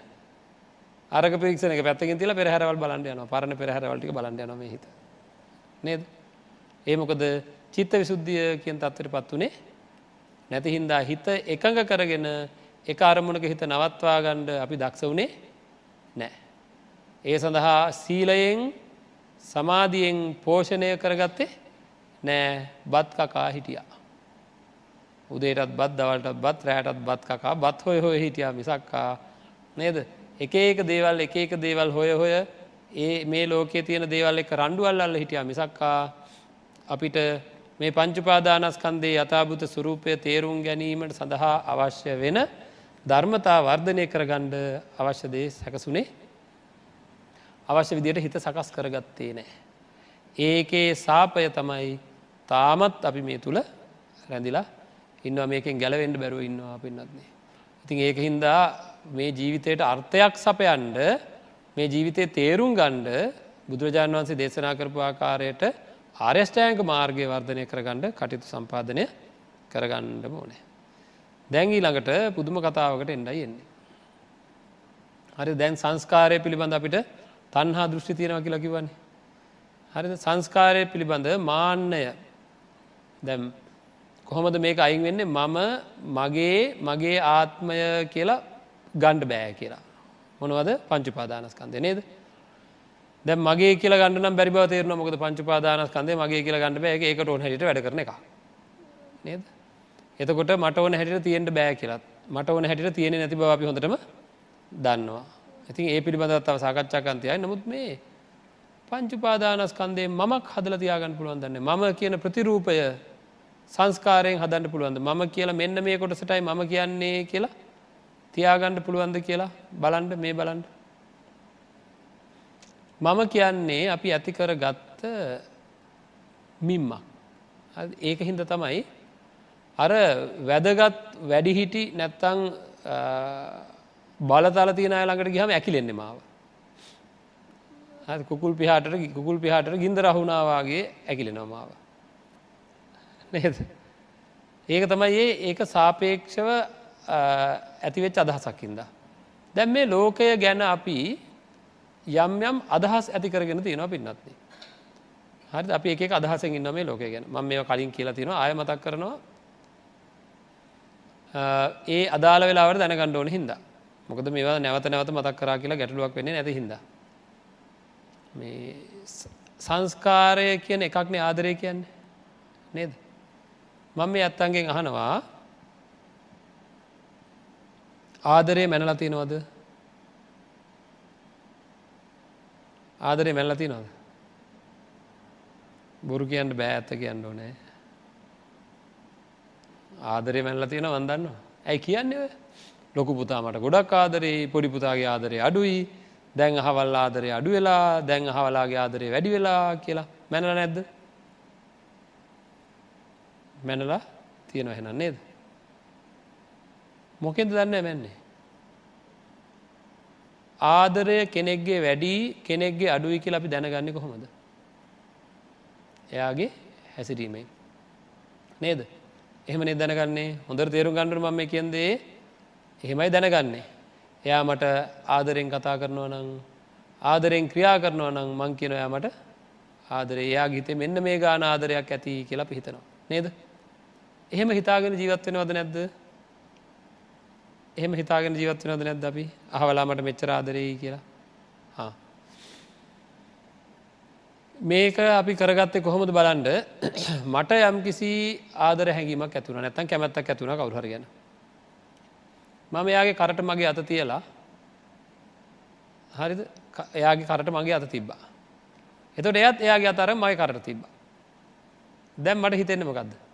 අරක 1.12 1.34
පිරික්ෂන 1.40 1.72
එක 1.72 1.82
පැත්තකින් 1.84 2.18
තිල 2.18 2.32
පෙරහරවල් 2.32 2.76
බලන්ඩ 2.76 3.12
යන 3.12 3.26
පරණ 3.28 3.56
පෙරහරවලටි 3.56 4.14
බලන්ඩ 4.18 4.40
යනම 4.40 4.62
හිත. 4.64 4.84
නේද? 5.82 6.02
ඒමොකද 6.86 7.22
චිත්ත 7.72 7.92
විසුද්ධිය 7.94 8.60
කියෙන් 8.62 8.78
තත්වට 8.78 9.12
පත් 9.12 9.30
වනේ 9.32 9.52
නැති 10.50 10.72
හින්දා 10.76 11.02
හිත 11.04 11.26
එකඟ 11.46 11.82
කරගෙන 11.84 12.26
එක 12.86 13.00
අරමුණක 13.02 13.44
හිත 13.44 13.62
නවත්වා 13.62 14.16
ගණ්ඩ 14.24 14.50
අපි 14.64 14.76
දක්ෂ 14.76 15.04
වනේ 15.04 15.28
නෑ. 16.16 16.32
ඒ 17.24 17.38
සඳහා 17.38 17.92
සීලයෙන් 17.92 18.72
සමාධියෙන් 19.44 20.18
පෝෂණය 20.44 20.96
කරගත්තේ 20.96 21.50
නෑ 22.22 22.64
බත් 22.88 23.12
කකා 23.12 23.50
හිටියා. 23.50 23.95
උදේටත් 25.30 25.72
බත් 25.72 25.96
දවල්ටත් 25.96 26.40
බත් 26.40 26.64
රෑටත් 26.64 27.00
බත් 27.00 27.24
කකා. 27.24 27.54
බත් 27.54 27.82
හොය 27.82 28.00
හොය 28.00 28.18
හිටියා 28.20 28.52
මිසක්කා. 28.52 29.18
නේද? 29.76 30.06
එක 30.38 30.54
ඒක 30.54 30.78
දේවල් 30.84 31.20
එක 31.20 31.36
ඒක 31.36 31.56
දේවල් 31.56 31.90
හොය 31.90 32.12
හොය 32.12 32.32
ඒ 32.94 33.24
මේ 33.24 33.46
ලෝකයේ 33.46 33.82
තියෙන 33.82 34.06
දේවල් 34.06 34.38
එක 34.38 34.50
රණ්ඩුවල් 34.50 35.00
අල්ල 35.00 35.14
හිටියා 35.14 35.44
මිසක්කා. 35.44 36.12
අපිට 36.88 37.16
මේ 37.80 37.90
පංචුපාදානස්කන්දේ 37.90 39.16
යථභූත 39.16 39.62
සුරූපය 39.66 40.16
තේරුම් 40.18 40.62
ගැනීමට 40.62 41.12
සඳහා 41.12 41.64
අවශ්‍ය 41.66 42.14
වෙන 42.16 42.38
ධර්මතා 43.06 43.58
වර්ධනය 43.62 44.06
කරගණ්ඩ 44.06 44.54
අවශ්‍යදේ 44.98 45.50
සැකසුනේ 45.50 46.06
අවශ්‍ය 47.68 47.98
විදියට 47.98 48.22
හිත 48.22 48.36
සකස් 48.36 48.70
කරගත්තේ 48.70 49.32
නෑ. 49.34 49.50
ඒකේ 50.38 50.94
සාපය 50.96 51.50
තමයි 51.50 51.98
තාමත් 52.48 53.04
අපි 53.04 53.22
මේ 53.22 53.38
තුළ 53.38 53.58
රැඳිලා 54.30 54.64
ඉන්නවා 55.28 55.46
මේකෙන් 55.46 55.78
ගැලවෙන්ඩ 55.78 56.16
බැරුව 56.16 56.40
ඉන්නවා 56.40 56.76
පින්නත්න්නේ. 56.78 57.28
ඉතින් 57.84 57.98
ඒක 58.00 58.18
හින්දා 58.18 58.60
මේ 59.10 59.30
ජීවිතයට 59.30 59.80
අර්ථයක් 59.82 60.34
සපයන්ඩ 60.36 60.98
මේ 61.76 61.88
ජීවිතය 61.88 62.26
තේරුම් 62.32 62.72
ගණ්ඩ 62.74 63.32
බුදුරජාණන් 63.68 64.18
වන්සේ 64.18 64.40
දේශනා 64.42 64.74
කරපු 64.74 64.98
ආකාරයට 65.00 65.62
ආර්යෂ්ඨායක 66.18 66.80
මාර්ගය 66.84 67.24
වර්ධනය 67.26 67.64
කරගණ්ඩ 67.66 68.14
කටයුතු 68.14 68.46
සම්පාදනය 68.46 69.04
කරගණ්ඩ 69.70 70.24
ඕනෑ. 70.30 70.60
දැන්ගී 71.50 71.80
ළඟට 71.80 72.10
පුදුම 72.36 72.58
කතාවකට 72.60 73.10
එන්ඩයි 73.10 73.42
එන්නේ. 73.46 73.66
හරි 75.38 75.54
දැන් 75.54 75.74
සංස්කාරය 75.76 76.38
පිළිබඳ 76.40 76.74
අපිට 76.74 76.96
තන්හා 77.52 77.90
දෘෂ්ටි 77.92 78.14
තියෙනව 78.14 78.42
කියලා 78.42 78.64
කිවන්නේ. 78.64 78.96
හරි 79.94 80.16
සංස්කාරය 80.16 80.82
පිළිබඳ 80.92 81.28
මාන්නය 81.42 82.02
දැම් 83.22 83.52
කොහොමද 84.26 84.58
මේක 84.60 84.78
අයින් 84.78 85.02
වෙන්නේ 85.02 85.24
මම 85.26 85.56
මගේ 86.18 86.60
මගේ 86.80 87.18
ආත්මය 87.30 87.76
කියලා 88.14 88.40
ගණ්ඩ 88.94 89.24
බෑ 89.24 89.52
කියලා. 89.54 89.82
මොනවද 90.40 90.70
පංචුපාදානස්කන්දය 90.88 91.80
නේද. 91.80 91.98
දැ 93.24 93.36
මගේ 93.38 93.72
කියල 93.76 93.94
ගන්න 94.00 94.36
බැරි 94.36 94.50
තේරන 94.68 94.92
මොකද 94.92 95.16
පංචුපාදානස්කන්දේ 95.24 96.16
මගේ 96.16 96.42
කියල 96.46 96.58
ගන්න 96.62 96.82
බෑ 96.82 96.98
ඒකට 97.02 97.28
ඕන 97.28 97.40
හට 97.40 97.62
වැඩ 97.62 97.82
කරන 97.86 98.02
එක 98.04 98.12
නේද. 99.24 99.42
එතකොට 100.20 100.52
මට 100.56 100.78
ඕන 100.78 100.94
හැට 100.94 101.22
තියෙන්ට 101.22 101.50
බෑ 101.50 101.74
කියලත් 101.74 102.02
මට 102.28 102.48
ඕන 102.50 102.64
හැට 102.64 102.94
තියෙන 102.94 103.18
නැති 103.22 103.36
බව 103.36 103.50
අපි 103.56 103.64
හොඳටම 103.64 103.96
දන්නවා. 104.72 105.24
ඉතින් 105.70 105.88
ඒ 105.88 106.00
පිළිබඳවත්තාව 106.00 106.58
සාකච්ඡාකන්තයයි 106.58 107.38
නමුත් 107.38 107.66
මේ 107.66 107.98
පංචුපාදානස්කන්දේ 108.88 110.08
මමක් 110.10 110.44
හදල 110.54 110.74
තියාගන්න 110.82 111.14
පුළුවන් 111.18 111.40
දන්නේ 111.42 111.60
මම 111.60 111.82
කියන 111.98 112.14
ප්‍රතිරූපය 112.24 112.74
සංස්කාරයෙන් 113.72 114.38
හදන්න 114.38 114.70
පුළුවන්ද? 114.70 114.98
මම 114.98 115.22
කියලා 115.28 115.58
මෙන්න 115.60 115.84
මේ 115.84 115.98
කොටසටයි 115.98 116.40
මම 116.40 116.60
කියන්නේ 116.68 117.26
කියලා 117.30 117.54
තියාගණ්ඩ 118.34 118.84
පුළුවන්ද 118.86 119.16
කියලා 119.26 119.50
බලන්ඩ 119.80 120.12
මේ 120.16 120.32
බලන්ඩ 120.32 120.66
මම 123.00 123.20
කියන්නේ 123.28 123.88
අපි 123.88 124.08
ඇතිකර 124.12 124.50
ගත්ත 124.56 125.02
මිම්මක්. 126.60 127.02
ඒක 128.00 128.20
හින්ද 128.20 128.40
තමයි 128.42 128.84
අර 129.78 129.92
වැදගත් 130.48 130.96
වැඩිහිටි 131.22 131.82
නැත්තං 131.92 132.40
බලතල 134.20 134.70
තියෙන 134.72 134.94
ළඟට 135.00 135.34
ගහම 135.34 135.50
ඇකිලෙන්නේ 135.50 135.92
මාව. 135.92 136.16
කුකුල් 138.28 138.54
පිහාට 138.54 138.86
කුකුල් 139.14 139.38
පිහාට 139.38 139.68
ගින්ද 139.76 139.98
රහුණාවගේ 139.98 140.84
ඇකිලෙනවා 141.08 141.46
මාව. 141.46 141.68
නේද? 143.32 143.54
ඒක 144.68 144.88
තමයි 144.88 145.10
ඒ 145.14 145.28
ඒක 145.48 145.58
සාපේක්ෂව 145.66 146.48
ඇතිවෙච් 147.82 148.18
අදහසක්කින්ද 148.18 148.80
දැන් 149.54 149.70
මේ 149.70 149.86
ලෝකය 149.86 150.36
ගැන 150.36 150.62
අපි 150.62 150.98
යම් 152.06 152.42
යම් 152.42 152.56
අදහස් 152.70 153.10
ඇති 153.10 153.30
කරගෙන 153.30 153.62
තියෙනවා 153.62 153.88
පින්නත්න්නේ 153.88 154.46
හරි 155.52 155.72
අපි 155.72 155.88
එක 155.90 156.12
අදහසෙන් 156.12 156.54
ඉන්න 156.54 156.68
මේ 156.70 156.84
ලෝකය 156.84 157.10
ගැන. 157.10 157.24
ම 157.24 157.44
මේ 157.44 157.64
කලින් 157.64 157.90
කියලා 157.92 158.14
තියෙනවා. 158.14 158.38
ආය 158.38 158.54
මතක් 158.54 158.80
කරනවා. 158.80 159.18
ඒ 161.86 162.08
අදාළ 162.08 162.42
වෙලාවට 162.42 162.78
දැනගණ්ඩ 162.78 163.16
ඕන 163.16 163.28
හින්දා. 163.28 163.58
මොකද 164.08 164.28
මේවා 164.28 164.58
නැවත 164.58 164.86
නැවත 164.86 165.10
මතක් 165.10 165.36
කරා 165.36 165.58
කියලා 165.58 165.76
ගැටලුවක් 165.76 166.14
වෙන්නේ 166.14 166.34
නැති 166.34 166.54
හිද 166.54 166.72
මේ 168.34 168.76
සංස්කාරය 169.60 170.58
කියන 170.58 170.82
එකක්නේ 170.82 171.20
ආදරය 171.20 171.54
කියන්නේ. 171.54 171.88
නේද? 172.72 172.92
මම 173.96 174.08
මේ 174.12 174.24
ඇත්තන්ගෙන් 174.24 174.70
අහනවා. 174.70 175.22
ආදරය 178.24 178.64
මැනලති 178.66 179.08
නොවද 179.08 179.32
ආදරය 183.00 183.32
මැල්ලති 183.32 183.68
නොද 183.68 183.86
බොරු 186.02 186.24
කියන්න 186.26 186.50
බෑ 186.56 186.72
ඇත්ත 186.76 186.90
කියන්න 187.00 187.24
ඕනෑ. 187.24 187.52
ආදරය 190.02 190.42
මැල්ල 190.42 190.66
තියෙන 190.66 190.88
වන්දන්න 190.94 191.28
ඇයි 191.66 191.84
කියන්නේ 191.86 192.28
ලොකු 192.96 193.12
පුතාමට 193.14 193.60
ගොඩක් 193.60 193.92
ආදරේ 193.92 194.48
පොඩි 194.48 194.68
පුතාගේ 194.68 195.08
ආදරය 195.08 195.40
අඩුයි. 195.40 195.88
දැන් 196.36 196.58
අහවල් 196.58 196.94
ආදරය 196.94 197.30
අඩු 197.38 197.50
වෙලා 197.56 198.00
දැන් 198.08 198.28
අහවලාගේ 198.28 198.80
ආදරේ 198.84 199.12
වැඩි 199.14 199.34
වෙලා 199.36 199.76
කියලා. 199.84 200.06
මැනල 200.30 200.54
නැද්ද? 200.54 200.76
මැනලා 203.68 204.00
තියෙන 204.48 204.68
එහෙන 204.68 204.88
නේද? 204.98 205.16
මොකෙද 207.20 207.48
දන්න 207.48 207.84
මැන්නේ? 207.86 208.16
ආදරය 210.60 211.26
කෙනෙක්ගේ 211.26 211.80
වැඩි 211.80 212.12
කෙනෙක්ගේ 212.44 212.90
අඩුයි 212.90 213.20
කියලා 213.20 213.40
අපි 213.40 213.48
දැනගන්න 213.48 213.92
කොහොමද? 213.92 214.24
එයාගේ 216.12 216.50
හැසිරීමෙන්. 216.96 217.46
නේද? 218.60 218.80
එහෙම 219.48 219.60
නෙ 219.60 219.74
දැනගන්නේ? 219.74 220.36
හොඳර 220.48 220.68
තේරු 220.70 220.90
ගණඩු 220.92 221.20
මම 221.20 221.40
කියන්දේ 221.46 222.00
එහෙමයි 222.84 223.10
දැනගන්නේ. 223.10 223.64
එයා 224.24 224.42
මට 224.44 224.64
ආදරෙන් 225.08 225.48
කතා 225.50 225.76
කරනවා 225.78 226.08
නං 226.08 226.28
ආදරෙන් 227.02 227.48
ක්‍රියා 227.48 227.78
කරනවා 227.78 228.10
නං 228.10 228.30
මං 228.40 228.52
කියන 228.56 228.72
යාමට 228.72 229.06
ආදරේ. 229.90 230.26
එයා 230.30 230.48
ගිතේ 230.48 230.74
මෙන්න 230.74 231.02
මේ 231.02 231.18
ගාන 231.18 231.42
ආදරයක් 231.42 231.90
ඇති 231.92 232.12
කියලා 232.28 232.50
පිහිතනවා 232.50 232.84
නේද? 233.10 233.26
එහෙම 234.32 234.50
හිතාගෙන 234.50 234.94
ජීවත් 234.94 235.26
වෙනවද 235.26 235.52
නැද්ද? 235.52 235.76
එහෙම 237.76 237.92
හිතාගෙන 237.94 238.34
ජීවත් 238.34 238.64
වෙනවද 238.64 238.84
නැද්ද 238.84 239.04
අපි? 239.04 239.24
අහවලාමට 239.52 240.02
මෙච්චර 240.02 240.30
ආදරෙයි 240.30 240.74
කියලා. 240.76 241.92
මේක 244.54 244.98
අපි 244.98 245.34
කරගත්තේ 245.34 245.80
කොහොමද 245.80 246.10
බලන්ඩ 246.10 246.48
මට 247.34 247.52
යම් 247.62 247.82
කිසි 247.82 248.40
ආදර 248.52 248.90
හැඟීමක් 248.90 249.36
ඇතුන 249.36 249.60
නැතන් 249.60 249.86
කැමැත්තක් 249.86 250.30
ඇතුන 250.30 250.50
කවුහර 250.50 250.86
ගැන. 250.86 251.04
මම 252.72 252.88
එයාගේ 252.88 253.14
කරට 253.14 253.42
මගේ 253.42 253.68
අත 253.68 253.80
තියලා 253.84 254.22
හරිද? 256.12 256.40
එයාගේ 256.94 257.26
කරට 257.26 257.50
මගේ 257.50 257.74
අත 257.74 257.86
තිබ්බා. 257.88 258.18
එතොට 259.18 259.36
එයත් 259.36 259.60
එයාගේ 259.60 259.88
අතර 259.88 260.14
මයි 260.14 260.34
කරට 260.34 260.64
තිබ්බා. 260.64 260.90
දැම් 262.18 262.42
මට 262.42 262.56
හිතෙන්න්නම 262.56 262.90
ගදද 262.90 263.25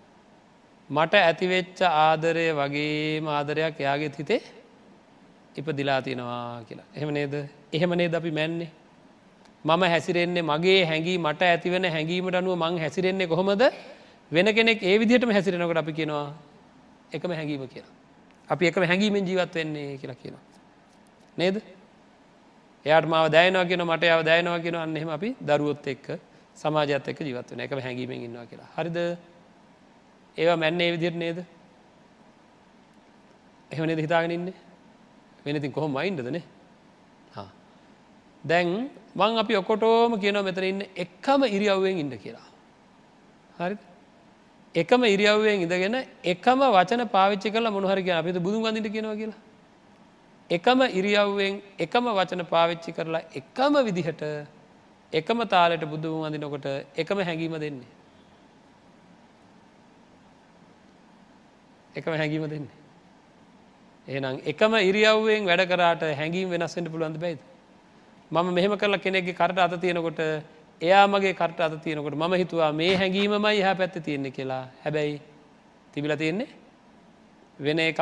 මට 0.96 1.14
ඇතිවෙච්ච 1.28 1.81
ආදරය 1.83 2.46
වගේ 2.52 3.20
ආදරයක් 3.37 3.81
එයාගේ 3.81 4.12
හිතේ 4.18 4.40
ඉප 5.57 5.66
දිලාතිනවා 5.78 6.64
කියලා. 6.68 6.87
එහෙම 6.96 7.11
නේද? 7.11 7.35
එහෙම 7.72 7.92
නේද 8.00 8.14
අපි 8.14 8.31
මැන්නේ? 8.31 8.70
මම 9.64 9.83
හැසිරෙන්නේ 9.92 10.42
මගේ 10.42 10.85
හැඟී 10.85 11.18
මට 11.18 11.42
ඇතිවෙන 11.42 11.85
හැඟීමට 11.94 12.37
අනුව 12.37 12.57
මං 12.57 12.78
හැසිරෙන්නේ 12.78 13.26
කොහොමද? 13.26 13.62
වෙන 14.33 14.46
කෙනෙක් 14.55 14.83
ඒ 14.83 14.96
විදිහටම 14.98 15.33
හැසිරෙනකට 15.33 15.83
අපි 15.83 15.92
කියෙනවා 15.92 16.28
එකම 17.12 17.31
හැඟීම 17.33 17.64
කියලා. 17.68 17.94
අපි 18.48 18.64
එකම 18.66 18.85
හැඟීමෙන් 18.85 19.24
ජීවත් 19.28 19.55
වෙන්නේ 19.55 19.96
කියලා 19.96 20.20
කියනවා. 20.22 20.44
නේද? 21.37 21.57
එයාට 22.87 23.07
මාව 23.07 23.26
දයනවා 23.33 23.64
කියෙන 23.64 23.85
මට 23.87 24.05
යව 24.05 24.22
දයනවා 24.28 24.61
කියෙන 24.61 24.76
අන්නෙම 24.76 25.09
අපි 25.09 25.37
දරුවොත් 25.40 25.87
එක්ක 25.87 26.07
සමාජත් 26.57 27.09
එක්ක 27.09 27.20
ජීවත් 27.20 27.48
වෙන 27.50 27.61
එකම 27.61 27.78
හැඟීමෙන් 27.81 28.24
ඉන්නවා 28.28 28.46
කියලා. 28.46 28.72
හරිද? 28.76 28.98
ඒවා 30.37 30.57
මැන්නේ 30.57 30.90
විදිර 30.95 31.14
නේද? 31.14 31.38
එහෙම 33.71 33.87
නේද 33.87 33.99
හිතාගෙන 33.99 34.31
ඉන්නේ? 34.31 34.59
වෙනතින් 35.45 35.73
කොහොම 35.73 35.92
මයින්ඩදනේ 35.92 36.45
දැන් 38.45 38.90
මං 39.14 39.38
අපි 39.38 39.55
ඔකොටෝම 39.57 40.18
කියනව 40.21 40.42
මෙතන 40.45 40.64
ඉන්න 40.64 40.83
එක්කම 40.97 41.42
ඉරියව්වෙන් 41.47 41.99
ඉන්න 41.99 42.12
කියලා. 42.18 42.47
හරි 43.59 43.77
එකම 44.75 45.05
ඉරියව්වෙන් 45.05 45.62
ඉඳගෙන 45.64 45.97
එකම 46.25 46.61
වචන 46.77 47.03
පාවිච්චි 47.09 47.51
කල 47.51 47.71
මොහරි 47.71 48.03
කිය 48.03 48.12
අපිට 48.12 48.38
බුදුන් 48.47 48.62
ගඳට 48.64 48.92
කියනවා 48.95 49.16
කියලා. 49.16 49.40
එකම 50.51 50.81
ඉරියව්වෙන් 50.99 51.62
එකම 51.79 52.05
වචන 52.18 52.42
පාවිච්චි 52.45 52.90
කරලා 52.92 53.23
එකම 53.35 53.75
විදිහට 53.87 54.23
එකම 55.12 55.38
තාලට 55.55 55.85
බුදුන් 55.92 56.27
අඳනකොට 56.27 56.66
එකම 56.97 57.18
හැඟීම 57.21 57.57
දෙන්නේ. 57.64 57.90
එකම 61.94 62.12
හැඟීම 62.12 62.44
දෙන්නේ. 62.44 62.76
එහෙනම් 64.09 64.40
එකම 64.44 64.72
ඉරියව්වෙන් 64.81 65.44
වැඩ 65.44 65.62
කරාට 65.66 66.02
හැඟීම් 66.12 66.48
වෙනස්සෙන්ට 66.50 66.90
පුළුවන්ද 66.90 67.18
බයිද 67.18 67.38
මම 68.31 68.48
මෙහෙම 68.50 68.74
කරලා 68.74 68.98
කෙනෙක්ගේ 68.98 69.35
කරට 69.35 69.59
අත 69.59 69.81
තියෙනකොට 69.81 70.20
එයා 70.81 71.07
මගේ 71.07 71.35
කරට 71.35 71.61
අත 71.61 71.74
තියෙනකොට 71.83 72.14
ම 72.14 72.35
හිතුවා 72.35 72.72
මේ 72.72 72.96
හැඟීමමයි 72.96 73.61
එහ 73.61 73.74
පැත්ත 73.74 73.96
තියෙන්නේ 73.98 74.31
කියලා. 74.31 74.64
හැබැයි 74.85 75.20
තිබිල 75.94 76.16
තියෙන්නේ 76.16 76.48
වෙන 77.59 77.78
එකක් 77.81 78.00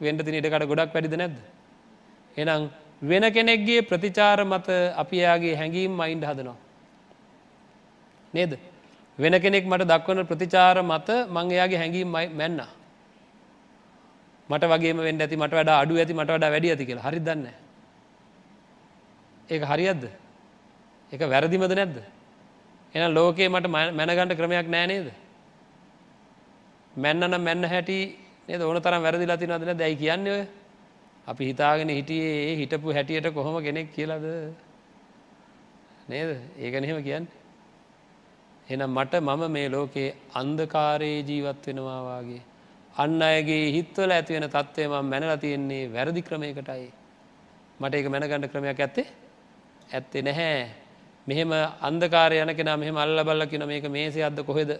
වෙන්ඩ 0.00 0.24
තින 0.24 0.34
ඉඩකට 0.34 0.66
ගොඩක් 0.66 0.94
වැඩිද 0.94 1.14
නැද්ද? 1.14 1.36
එනම් 2.36 2.70
වෙන 3.02 3.24
කෙනෙක්ගේ 3.32 3.82
ප්‍රතිචාර 3.82 4.44
මත 4.44 4.68
අපි 4.96 5.16
එයාගේ 5.16 5.54
හැඟීම් 5.56 5.92
මයින්ඩ 5.92 6.24
හදනවා. 6.24 6.56
නේද? 8.34 8.58
වෙන 9.18 9.34
කෙනෙක් 9.40 9.64
මට 9.64 9.86
දක්වන 9.86 10.26
ප්‍රතිචාර 10.26 10.82
මත 10.82 11.08
මං 11.28 11.50
එයාගේ 11.50 11.78
හැඟීම් 11.78 12.08
මැන්න. 12.10 12.60
මට 14.50 14.64
වගේ 14.64 14.92
වෙන්ඩ 14.98 15.22
ඇති 15.22 15.36
මට 15.36 15.54
වඩා 15.54 15.80
අඩු 15.82 15.98
ඇති 15.98 16.14
මට 16.14 16.30
වඩා 16.30 16.50
වැඩි 16.50 16.70
ඇති 16.70 16.86
කියලා. 16.86 17.06
හරි 17.08 17.20
දන්නේ 17.20 17.56
ඒක 19.48 19.62
හරියද්ද? 19.62 20.04
එක 21.12 21.20
වැරදිමද 21.24 21.72
නැද්ද? 21.72 21.96
එන 22.94 23.14
ලෝකයේ 23.14 23.48
මට 23.48 23.66
මැනගණඩ 23.68 24.36
ක්‍රමයක් 24.36 24.68
නෑ 24.68 24.86
නේද? 24.86 25.08
මැන්නනම් 26.94 27.40
මැන්න 27.40 27.64
හැටි 27.64 27.98
නේද? 28.48 28.60
ඕන 28.60 28.82
තරම් 28.82 29.02
වැරදිලා 29.02 29.36
තිනදන 29.36 29.78
දැයි 29.78 29.96
කියන්නේ 29.96 30.36
ඔය? 30.36 30.44
අපි 31.26 31.42
හිතාගෙන 31.50 31.88
හිටියේ 31.88 32.56
හිටපු 32.56 32.92
හැටියට 32.92 33.32
කොහොම 33.34 33.62
කෙනෙක් 33.62 33.92
කියලද? 33.92 34.24
නේද? 36.08 36.30
ඒක 36.58 36.74
නෙහෙම 36.80 37.02
කියන්න. 37.02 37.26
එනම් 38.68 38.90
මට 38.90 39.14
මම 39.20 39.42
මේ 39.50 39.68
ලෝකයේ 39.68 40.14
අන්දකාරයේ 40.34 41.24
ජීවත් 41.24 41.66
වෙනවාවාගේ 41.66 42.42
අන්න 42.98 43.22
අයගේ 43.22 43.72
හිත්වල 43.72 44.10
ඇතිවෙන 44.10 44.46
තත්ත්වය 44.48 44.86
ම 44.86 44.94
මැනලා 45.04 45.36
තියෙන්නේ 45.36 45.84
වැරදි 45.88 46.22
ක්‍රමයකටයි. 46.22 46.86
මට 47.80 47.94
ඒක 47.94 48.06
මැනගණඩ 48.08 48.50
ක්‍රමයක් 48.52 48.80
ඇත්තේ 48.80 49.06
ඇත්තේ 49.90 50.22
නැහැ. 50.22 50.68
මෙහෙම 51.26 51.50
අන්දකාර 51.80 52.32
යන 52.34 52.54
කෙන 52.56 52.70
මෙහම 52.76 52.96
අල්ල 52.96 53.22
බල්ල 53.22 53.46
කියෙන 53.46 53.66
මේක 53.66 53.86
මේසේ 53.88 54.24
අද 54.24 54.38
කොහෙද? 54.42 54.70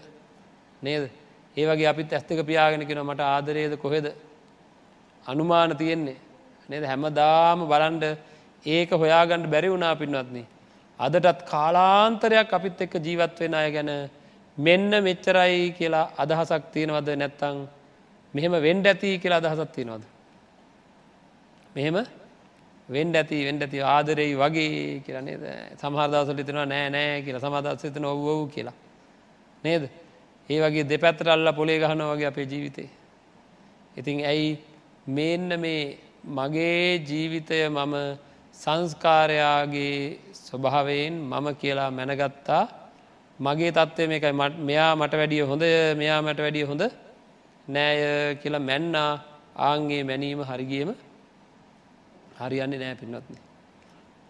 නේද? 0.81 1.09
ඒ 1.57 1.65
වගේ 1.65 1.87
අපිත් 1.87 2.11
ඇස්තක 2.11 2.43
පියාගෙන 2.45 2.87
කෙන 2.87 2.99
මට 2.99 3.21
ආදරයද 3.21 3.77
කොහෙද? 3.77 4.11
අනුමාන 5.25 5.77
තියෙන්නේ. 5.77 6.19
නේද? 6.69 6.83
හැම 6.83 7.03
දාම 7.13 7.67
බලන්ඩ 7.67 8.05
ඒක 8.65 8.91
හොයාගණඩ 8.93 9.47
බැරි 9.47 9.69
වුණා 9.69 9.95
පින්වත්න්නේ. 9.95 10.47
අදටත් 10.99 11.47
කාලාන්තරයක් 11.47 12.53
අපිත් 12.53 12.81
එක්ක 12.81 12.93
ජීවත් 12.99 13.39
වෙන 13.39 13.53
අය 13.55 13.71
ගැන 13.71 13.91
මෙන්න 14.57 14.91
මෙච්චරයි 15.03 15.71
කියලා 15.71 16.11
අදහසක් 16.17 16.63
තියෙනවද 16.73 17.09
නැත්තං 17.15 17.59
මෙහෙම 18.33 18.53
වෙන්ඩ 18.59 18.85
ඇති 18.85 19.17
කියලා 19.17 19.41
අදහසක් 19.41 19.71
තියෙනවද. 19.71 20.03
මෙහෙම 21.75 21.97
වෙන්ඩ 22.89 23.15
ඇති 23.15 23.37
වෙන්ඩ 23.45 23.61
ඇති 23.61 23.79
ආදරෙයි 23.87 24.35
වගේ 24.35 25.01
කියරන්නේ 25.05 25.37
සමහරදවසල 25.77 26.39
තිනවා 26.41 26.65
නෑ 26.65 26.87
නෑ 26.89 27.21
කියලා 27.21 27.43
සමදස්සතන 27.43 28.05
ඔව්වූ 28.05 28.47
කියලා. 28.47 28.77
නේද 29.63 29.83
ඒ 30.49 30.59
වගේ 30.59 30.85
දෙපැත්තර 30.85 31.29
අල්ල 31.29 31.53
පොලේ 31.53 31.79
ගහන 31.79 32.01
වගේ 32.05 32.29
අපේ 32.31 32.45
ජීවිතේ. 32.45 32.89
ඉතින් 33.97 34.25
ඇයි 34.25 34.49
මේන්න 35.07 35.59
මේ 35.59 35.97
මගේ 36.29 37.01
ජීවිතය 37.01 37.59
මම 37.69 37.95
සංස්කාරයාගේ 38.55 40.19
ස්වභාවයෙන් 40.35 41.13
මම 41.23 41.47
කියලා 41.55 41.91
මැනගත්තා 41.91 42.63
මගේ 43.39 43.71
තත්ත්වය 43.71 44.07
මේකයි 44.07 44.33
මෙයා 44.61 44.95
මට 44.95 45.13
වැඩිය 45.13 45.43
හොඳ 45.43 45.63
මෙයා 45.97 46.21
මට 46.21 46.39
වැඩිය 46.39 46.65
හොඳ 46.65 46.83
නෑය 47.69 48.35
කියලා 48.35 48.59
මැන්නා 48.61 49.11
ආන්ගේ 49.57 50.03
මැනීම 50.03 50.41
හරිගියම 50.43 50.89
හරියන්නේ 52.39 52.79
නෑ 52.79 52.95
පින්වත්න. 52.95 53.35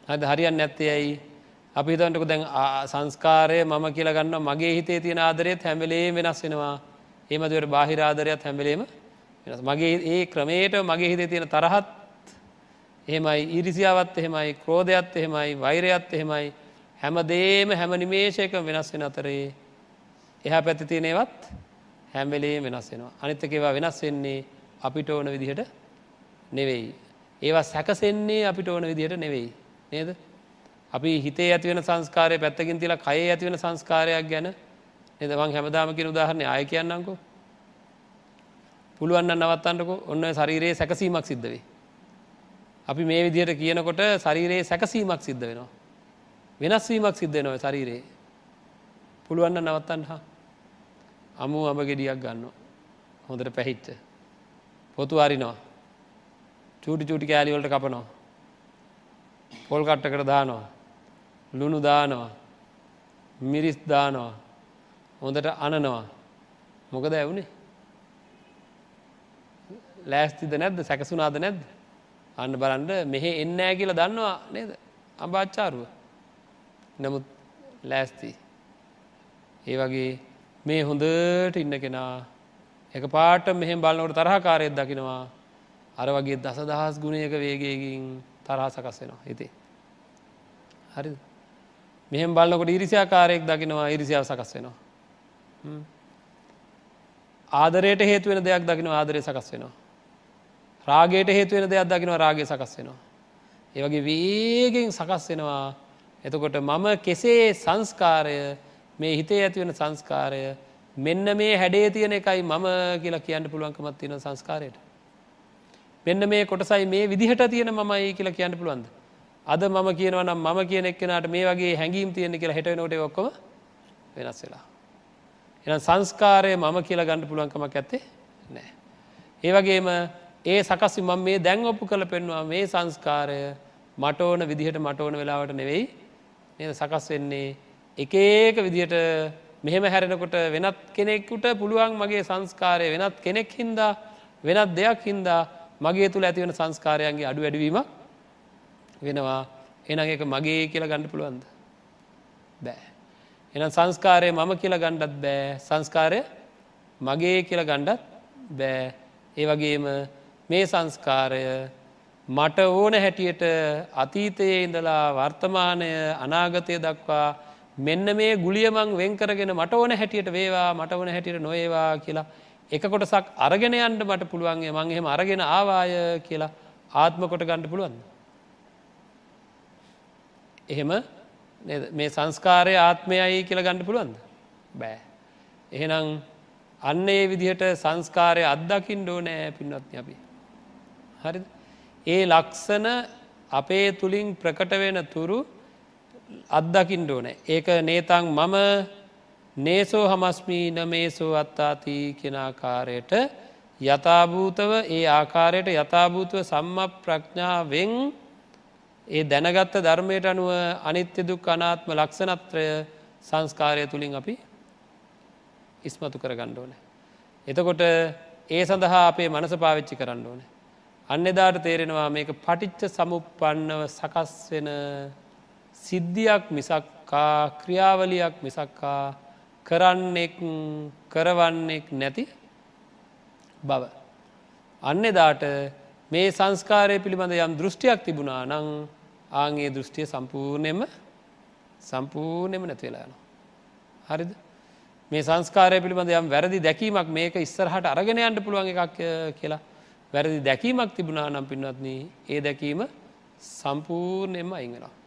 හද 0.07 0.21
හරියන්න 0.25 0.57
නැත්තේ 0.57 0.91
ඇයි? 0.91 1.19
අපි 1.75 1.91
හිතන්ටක 1.91 2.25
දැන් 2.27 2.45
සංස්කාරය 2.87 3.59
මම 3.63 3.85
කියලා 3.93 4.13
ගන්න 4.13 4.41
මගේ 4.41 4.73
හිතේ 4.77 4.99
තියෙන 4.99 5.19
ආදරයත් 5.19 5.63
හැමලේ 5.63 6.05
වෙනස් 6.11 6.43
වෙනවා. 6.43 6.75
ඒමදුවට 7.31 7.69
බාහිරාදරයක් 7.69 8.43
හැමලේම 8.43 8.81
මගේ 9.63 9.93
ඒ 10.05 10.25
ක්‍රමයට 10.27 10.73
මගේ 10.83 11.09
හිතේ 11.09 11.27
තියෙන 11.27 11.47
තරහත් 11.47 11.87
එහෙමයි 13.07 13.41
ඉරිසිාවත් 13.57 14.17
එහෙමයි 14.17 14.53
ක්‍රෝධයක්ත් 14.55 15.15
එහෙමයි 15.15 15.55
වෛරයත් 15.55 16.13
එහෙමයි 16.13 16.53
හැම 16.99 17.15
දේම 17.23 17.69
හැම 17.71 17.91
නිමේශයක 17.93 18.53
වෙනස් 18.61 18.93
වෙන 18.93 19.03
අතරේ 19.03 19.53
එහා 20.45 20.61
පැත්ති 20.61 20.85
තියෙනේවත් 20.85 21.51
හැම්වෙලේ 22.13 22.57
වෙනස් 22.59 22.91
වෙනවා 22.91 23.11
අනිත්තකේවා 23.21 23.73
වෙනස් 23.73 24.01
වෙන්නේ 24.01 24.45
අපිට 24.81 25.09
ඕන 25.09 25.27
විදිහට 25.27 25.61
නෙවෙයි. 26.51 26.95
ඒවා 27.41 27.63
සැකසෙන්නේ 27.63 28.45
අපිට 28.45 28.67
ඕන 28.67 28.83
විදිහට 28.83 29.17
නෙවෙයි. 29.17 29.53
නේද? 29.91 30.15
අපි 30.93 31.21
හිතේ 31.21 31.51
ඇතිවෙන 31.53 31.83
සංස්කාරය 31.83 32.39
පැත්තකින් 32.39 32.79
තිලා 32.79 32.97
කයේ 32.97 33.31
ඇතිවෙන 33.31 33.57
සංස්කාරයක් 33.57 34.29
ගැන 34.29 34.47
නේද 35.21 35.31
මං 35.31 35.51
හැමදාම 35.51 35.95
කියන 35.95 36.07
උදාහරණය 36.07 36.45
ආය 36.45 36.65
කියන්නම්කෝ. 36.65 37.17
පුළුවන් 39.01 39.31
නවත්තන්නකෝ 39.31 40.03
ඔන්න 40.07 40.23
ශරීරයේ 40.33 40.75
සැකසීමක් 40.75 41.25
සිද්ධ 41.25 41.43
වේ. 41.43 41.61
අපි 42.87 43.05
මේ 43.05 43.23
විදිහට 43.23 43.57
කියනකොට 43.57 44.01
ශරීරයේ 44.17 44.63
සැකසීමක් 44.63 45.21
සිද්ධ 45.21 45.41
වෙනවා. 45.41 45.69
වෙනස්වීමක් 46.59 47.15
සිද්ධ 47.15 47.43
නොව 47.43 47.55
ශරීරයේ 47.57 48.03
පුළුවන්න 49.29 49.61
නවත්තන්න 49.61 50.03
හා 50.03 50.19
අමු 51.39 51.67
අම 51.67 51.79
ගෙඩියක් 51.79 52.19
ගන්න 52.19 52.43
හොඳට 53.27 53.49
පැහිච්ච. 53.55 53.87
පොතු 54.97 55.15
අරිනවා. 55.19 55.55
චූටි 56.83 57.05
චූටි 57.05 57.25
කෑලිවලට 57.27 57.67
කපනවා. 57.67 58.05
පොල් 59.69 59.83
කට්ටකට 59.83 60.25
දානවා. 60.25 60.65
ලුණු 61.53 61.79
දානවා. 61.81 62.29
මිරිස් 63.41 63.77
දානවා. 63.87 64.33
හොඳට 65.21 65.47
අනනවා. 65.59 66.03
මොකද 66.91 67.13
ඇවුනේ? 67.13 67.47
ලෑස්තිද 70.05 70.53
නැද්ද? 70.53 70.79
සැකසුනාද 70.83 71.35
නැද්ද? 71.37 71.61
අන්න 72.37 72.53
බලන්ඩ 72.55 72.91
මෙහෙ 73.05 73.31
එන්නෑ 73.43 73.75
කියලා 73.75 73.99
දන්නවා 73.99 74.35
නේද? 74.51 74.69
අභාච්චාරුව 75.19 75.83
නමුත් 76.99 77.25
ලෑස්ති. 77.83 78.35
ඒ 79.67 79.77
වගේ 79.77 80.11
මේ 80.69 80.81
හොඳට 80.89 81.57
ඉන්න 81.63 81.75
කෙනා 81.83 82.25
එක 82.95 83.05
පාට 83.15 83.45
මෙහෙම 83.61 83.81
බලන්නකට 83.81 84.17
තරහකාරයත් 84.19 84.75
දකිනවා. 84.79 85.21
අර 85.97 86.07
වගේ 86.15 86.41
දස 86.45 86.59
දහස් 86.69 86.99
ගුණයක 87.03 87.33
වේගයකින් 87.43 88.05
තරහා 88.45 88.69
සකස් 88.69 89.01
වෙනවා 89.01 89.21
හිතේ. 89.27 89.49
හරි 90.95 91.15
මෙහෙම 92.11 92.35
බලන්නකොට 92.35 92.69
ඉරිසියාකාරයෙක් 92.69 93.43
දකිනවා 93.45 93.89
ඉරිසියාව 93.95 94.25
සකස් 94.25 94.55
වෙනවා. 94.55 94.75
ආදරයට 97.51 98.01
හේතු 98.01 98.29
වෙන 98.29 98.43
දෙයක් 98.43 98.63
දකිනවා 98.65 98.99
ආදරය 99.01 99.21
සකස් 99.21 99.53
වෙනවා. 99.53 99.73
රාගයට 100.87 101.29
හේතුවෙන 101.29 101.69
දෙයක් 101.69 101.87
දකිනවා 101.87 102.17
රාගය 102.17 102.45
සකස් 102.45 102.71
වෙනවා. 102.77 102.97
ඒවගේ 103.75 104.03
වේගෙන් 104.03 104.91
සකස් 104.91 105.29
වෙනවා. 105.29 105.75
එතකොට 106.25 106.55
මම 106.61 106.85
කෙසේ 107.05 107.53
සංස්කාරය 107.53 108.57
මේ 108.99 109.15
හිතේ 109.15 109.41
ඇතිවෙන 109.43 109.73
සංස්කාරය 109.73 110.41
මෙන්න 110.97 111.37
මේ 111.37 111.57
හැඩේ 111.57 111.89
තියෙන 111.89 112.13
එකයි 112.13 112.41
මම 112.43 112.65
කියලා 113.03 113.19
කියන්න 113.19 113.49
පුළුවන්කමත් 113.49 113.97
තියෙන 113.97 114.19
සංස්කාරයට. 114.19 114.77
මෙන්න 116.05 116.29
මේ 116.29 116.45
කොටසයි 116.45 116.85
මේ 116.85 117.09
විදිහට 117.09 117.43
තියෙන 117.49 117.73
මමයි 117.73 118.13
කියලා 118.13 118.33
කියන්න 118.33 118.57
පුළුවන්ද. 118.57 118.85
අද 119.47 119.61
මම 119.65 119.89
කියනවනම් 119.95 120.37
මම 120.37 120.59
කියන 120.67 120.85
එක්කෙනට 120.85 121.27
මේ 121.27 121.45
වගේ 121.45 121.75
හැඟීම් 121.75 122.13
තියෙන 122.13 122.39
කියලා 122.39 122.57
හෙටවෙනට 122.57 122.97
ඔක්කොම 122.99 123.31
වෙනස් 124.15 124.41
වෙලා. 124.43 124.63
එන 125.67 125.79
සංස්කාරය 125.79 126.55
මම 126.55 126.77
කියලා 126.83 127.05
ගණඩ 127.05 127.29
පුළුවන්කමක් 127.29 127.75
ඇත්තේ 127.75 128.01
නෑ. 128.49 128.69
ඒවගේම 129.43 129.87
ඒ 130.45 130.59
සකස් 130.63 130.99
මම 130.99 131.19
මේ 131.19 131.39
දැන් 131.39 131.65
ඔප්පු 131.65 131.85
කළ 131.85 132.05
පෙන්වා 132.05 132.43
මේ 132.43 132.67
සංස්කාරය 132.67 133.39
මට 133.97 134.21
ඕන 134.21 134.47
විදිහට 134.47 134.77
මට 134.79 134.99
ඕන 135.01 135.17
වෙලාවට 135.17 135.51
නෙවෙයි 135.53 135.83
නද 136.59 136.73
සකස් 136.73 137.09
වෙන්නේ 137.09 137.55
එකඒක 137.99 138.55
විදිහට 138.57 138.95
මෙහෙම 139.63 139.83
හැරෙනකොට 139.85 140.35
වෙනත් 140.53 140.77
කෙනෙක්කුට 140.95 141.45
පුළුවන් 141.59 141.93
මගේ 141.95 142.23
සංස්කාරය 142.23 142.87
වෙනත් 142.93 143.15
කෙනෙක් 143.21 143.51
හින්දා 143.51 143.97
වෙනත් 144.43 144.75
දෙයක් 144.75 144.99
හින්දා 145.03 145.41
මගේ 145.81 146.09
තුළ 146.09 146.23
ඇතිවෙන 146.23 146.53
සංස්කාරයන්ගේ 146.53 147.27
අඩු 147.27 147.41
වැඩවීම 147.41 147.77
වෙනවා. 149.01 149.41
එන 149.87 149.99
එක 149.99 150.21
මගේ 150.25 150.69
කියලා 150.71 150.87
ගණඩ 150.87 151.11
පුළුවන්ද? 151.11 151.43
බෑ. 152.61 152.83
එන 153.55 153.63
සංස්කාරය 153.69 154.31
මම 154.31 154.51
කියලා 154.61 154.79
ගණ්ඩත් 154.79 155.15
බෑ. 155.21 155.59
සංස්කාරය 155.59 156.19
මගේ 157.01 157.43
කියලා 157.43 157.65
ගණ්ඩත් 157.65 158.01
බෑ. 158.51 158.93
ඒ 159.37 159.45
වගේම 159.45 159.85
මේ 160.49 160.65
සංස්කාරය 160.65 161.43
මට 162.27 162.59
ඕන 162.69 162.93
හැටියට 162.95 163.43
අතීතයේ 163.93 164.63
ඉඳලා 164.63 165.03
වර්තමානය 165.13 165.89
අනාගතය 166.19 166.75
දක්වා 166.77 167.27
මෙන්න 167.79 168.05
මේ 168.15 168.37
ගුලියමං 168.37 168.95
වෙන්කරගෙන 168.95 169.51
මට 169.53 169.73
ඕන 169.73 169.91
හැටියට 169.93 170.31
වේවා 170.31 170.69
මට 170.73 170.93
ඕන 170.93 171.09
හැටියට 171.09 171.41
නොඒවා 171.41 171.89
කියලා 171.97 172.25
එක 172.71 172.83
කොටසක් 172.83 173.25
අරගෙන 173.37 173.73
යන්ට 173.75 174.03
මට 174.03 174.29
පුළුවන්ගේ 174.31 174.71
මං 174.71 174.91
එහෙම 174.91 175.05
අරගෙන 175.07 175.41
ආවාය 175.41 175.91
කියලා 176.21 176.51
ආත්ම 176.93 177.21
කොට 177.23 177.41
ගණඩ 177.41 177.69
පුළුවන්. 177.69 177.95
එහෙම 180.67 180.91
මේ 181.91 182.09
සංස්කාරය 182.09 182.73
ආත්මයයි 182.77 183.43
කියලා 183.43 183.67
ගණඩ 183.67 183.85
පුළුවන්ද. 183.85 184.15
බෑ. 184.73 184.97
එහෙනම් 185.71 186.07
අන්න 186.81 187.07
ඒ 187.09 187.23
විදිහට 187.27 187.63
සංස්කාරය 187.75 188.43
අත්දකිින් 188.45 189.01
ඩෝ 189.03 189.19
නෑ 189.21 189.51
පින්නත්න 189.51 189.97
අපි. 190.01 190.15
හරි 191.23 191.41
ඒ 192.07 192.21
ලක්සන 192.25 192.85
අපේ 193.51 193.87
තුළින් 193.93 194.35
ප්‍රකට 194.35 194.73
වෙන 194.77 194.99
තුරු 195.07 195.39
අත්දකිින්ට 196.49 197.09
ඕන 197.09 197.27
ඒක 197.47 197.67
නේතං 197.81 198.25
මම 198.29 198.55
නේසෝ 199.57 200.05
හමස්මී 200.07 200.65
නමේසෝ 200.71 201.33
අත්තාතිී 201.35 202.13
කෙනාකාරයට 202.13 203.11
යථභූතව 203.81 204.71
ඒ 204.87 205.05
ආකාරයට 205.09 205.69
යථභූතව 205.73 206.41
සම්ම 206.41 206.77
ප්‍රඥාවෙන් 207.03 207.93
ඒ 209.07 209.23
දැනගත්ත 209.25 209.75
ධර්මයට 209.79 210.25
අනුව 210.25 210.49
අනිත්‍ය 210.83 211.21
දුක් 211.23 211.47
අනාත්ම 211.47 211.89
ලක්ෂණත්‍රය 211.91 212.65
සංස්කාරය 213.21 213.87
තුළින් 213.87 214.15
අපි 214.15 214.35
ඉස්මතු 215.83 216.17
කර 216.17 216.33
ගණ්ඩ 216.33 216.57
ඕන. 216.57 216.73
එතකොට 217.47 217.81
ඒ 218.49 218.63
සඳහා 218.65 219.07
අපේ 219.07 219.29
මනස 219.29 219.53
පාවිච්චි 219.55 219.95
කරන්න 219.95 220.25
ඕනේ. 220.25 220.47
අන්න 221.09 221.25
එදාට 221.25 221.57
තේරෙනවා 221.59 222.09
මේක 222.09 222.29
පටිච්ච 222.37 222.81
සමුපන්නව 222.89 223.81
සකස් 223.89 224.33
වෙන 224.51 224.69
සිද්ධියක් 225.79 226.51
මිසක්කා 226.51 227.51
ක්‍රියාවලියක් 227.61 228.35
මිසක්කා 228.43 229.15
කරන්නෙක් 229.65 230.35
කරවන්නෙක් 231.09 231.85
නැති 231.91 232.23
බව. 233.63 233.83
අන්න 234.83 235.03
එදාට 235.03 235.43
මේ 236.11 236.27
සංස්කාරය 236.31 236.97
පිළිබඳ 236.99 237.33
යම් 237.37 237.53
දෘෂ්ටියක් 237.57 238.03
තිබුණා 238.05 238.43
නං 238.45 238.67
ආගේ 239.33 239.69
දෘෂ්ටිය 239.69 240.05
සම්පූර්ණයම 240.05 240.79
සම්පූර්ණයම 241.81 242.63
නැතිවෙලා 242.65 243.07
යන. 243.07 243.13
හරිද 244.07 244.31
මේ 245.11 245.23
සංස්කාරය 245.23 245.81
පිළිබඳ 245.81 246.11
යම් 246.11 246.29
වැරදි 246.29 246.59
දැකීමක් 246.59 247.09
මේක 247.09 247.35
ඉස්සරහට 247.37 247.85
අරගෙන 247.85 248.19
යන්න 248.19 248.43
පුළුවන් 248.45 248.71
එකක් 248.73 248.97
කියලා 249.39 249.61
වැරදි 250.13 250.39
දැකීමක් 250.41 250.95
තිබුණා 250.95 251.29
නම් 251.29 251.45
පින්වත්න 251.45 251.87
ඒ 252.27 252.39
දැකීම 252.41 252.81
සම්පූර්ණයෙන්ම 253.49 254.53
අයිංගෙනවා. 254.53 254.98